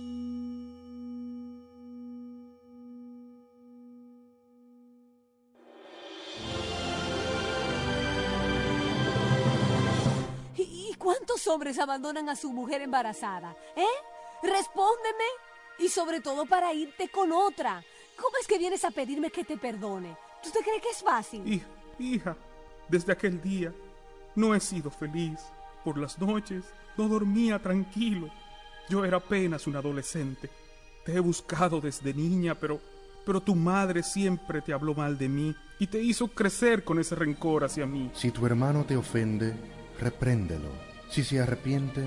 cuántos 11.32 11.46
hombres 11.46 11.78
abandonan 11.78 12.28
a 12.28 12.36
su 12.36 12.52
mujer 12.52 12.82
embarazada? 12.82 13.56
¿Eh? 13.76 13.86
Respóndeme. 14.42 15.24
Y 15.78 15.88
sobre 15.88 16.20
todo 16.20 16.44
para 16.46 16.72
irte 16.74 17.08
con 17.08 17.32
otra. 17.32 17.82
¿Cómo 18.16 18.36
es 18.40 18.46
que 18.46 18.58
vienes 18.58 18.84
a 18.84 18.90
pedirme 18.90 19.30
que 19.30 19.44
te 19.44 19.56
perdone? 19.56 20.16
¿Tú 20.42 20.50
te 20.50 20.60
crees 20.60 20.82
que 20.82 20.90
es 20.90 21.02
fácil? 21.02 21.50
Hija, 21.50 21.66
hija, 21.98 22.36
desde 22.88 23.12
aquel 23.12 23.40
día 23.40 23.72
no 24.34 24.54
he 24.54 24.60
sido 24.60 24.90
feliz. 24.90 25.40
Por 25.84 25.96
las 25.96 26.18
noches 26.18 26.64
no 26.96 27.08
dormía 27.08 27.58
tranquilo. 27.60 28.28
Yo 28.88 29.04
era 29.04 29.16
apenas 29.16 29.66
un 29.66 29.76
adolescente. 29.76 30.50
Te 31.04 31.14
he 31.14 31.20
buscado 31.20 31.80
desde 31.80 32.12
niña, 32.12 32.54
pero 32.54 32.80
pero 33.24 33.40
tu 33.40 33.54
madre 33.54 34.02
siempre 34.02 34.62
te 34.62 34.72
habló 34.72 34.94
mal 34.94 35.16
de 35.16 35.28
mí 35.28 35.54
y 35.78 35.86
te 35.86 36.02
hizo 36.02 36.26
crecer 36.26 36.82
con 36.82 36.98
ese 36.98 37.14
rencor 37.14 37.62
hacia 37.62 37.86
mí. 37.86 38.10
Si 38.14 38.32
tu 38.32 38.44
hermano 38.44 38.84
te 38.84 38.96
ofende, 38.96 39.54
repréndelo. 40.00 40.91
Si 41.12 41.22
se 41.22 41.42
arrepiente, 41.42 42.00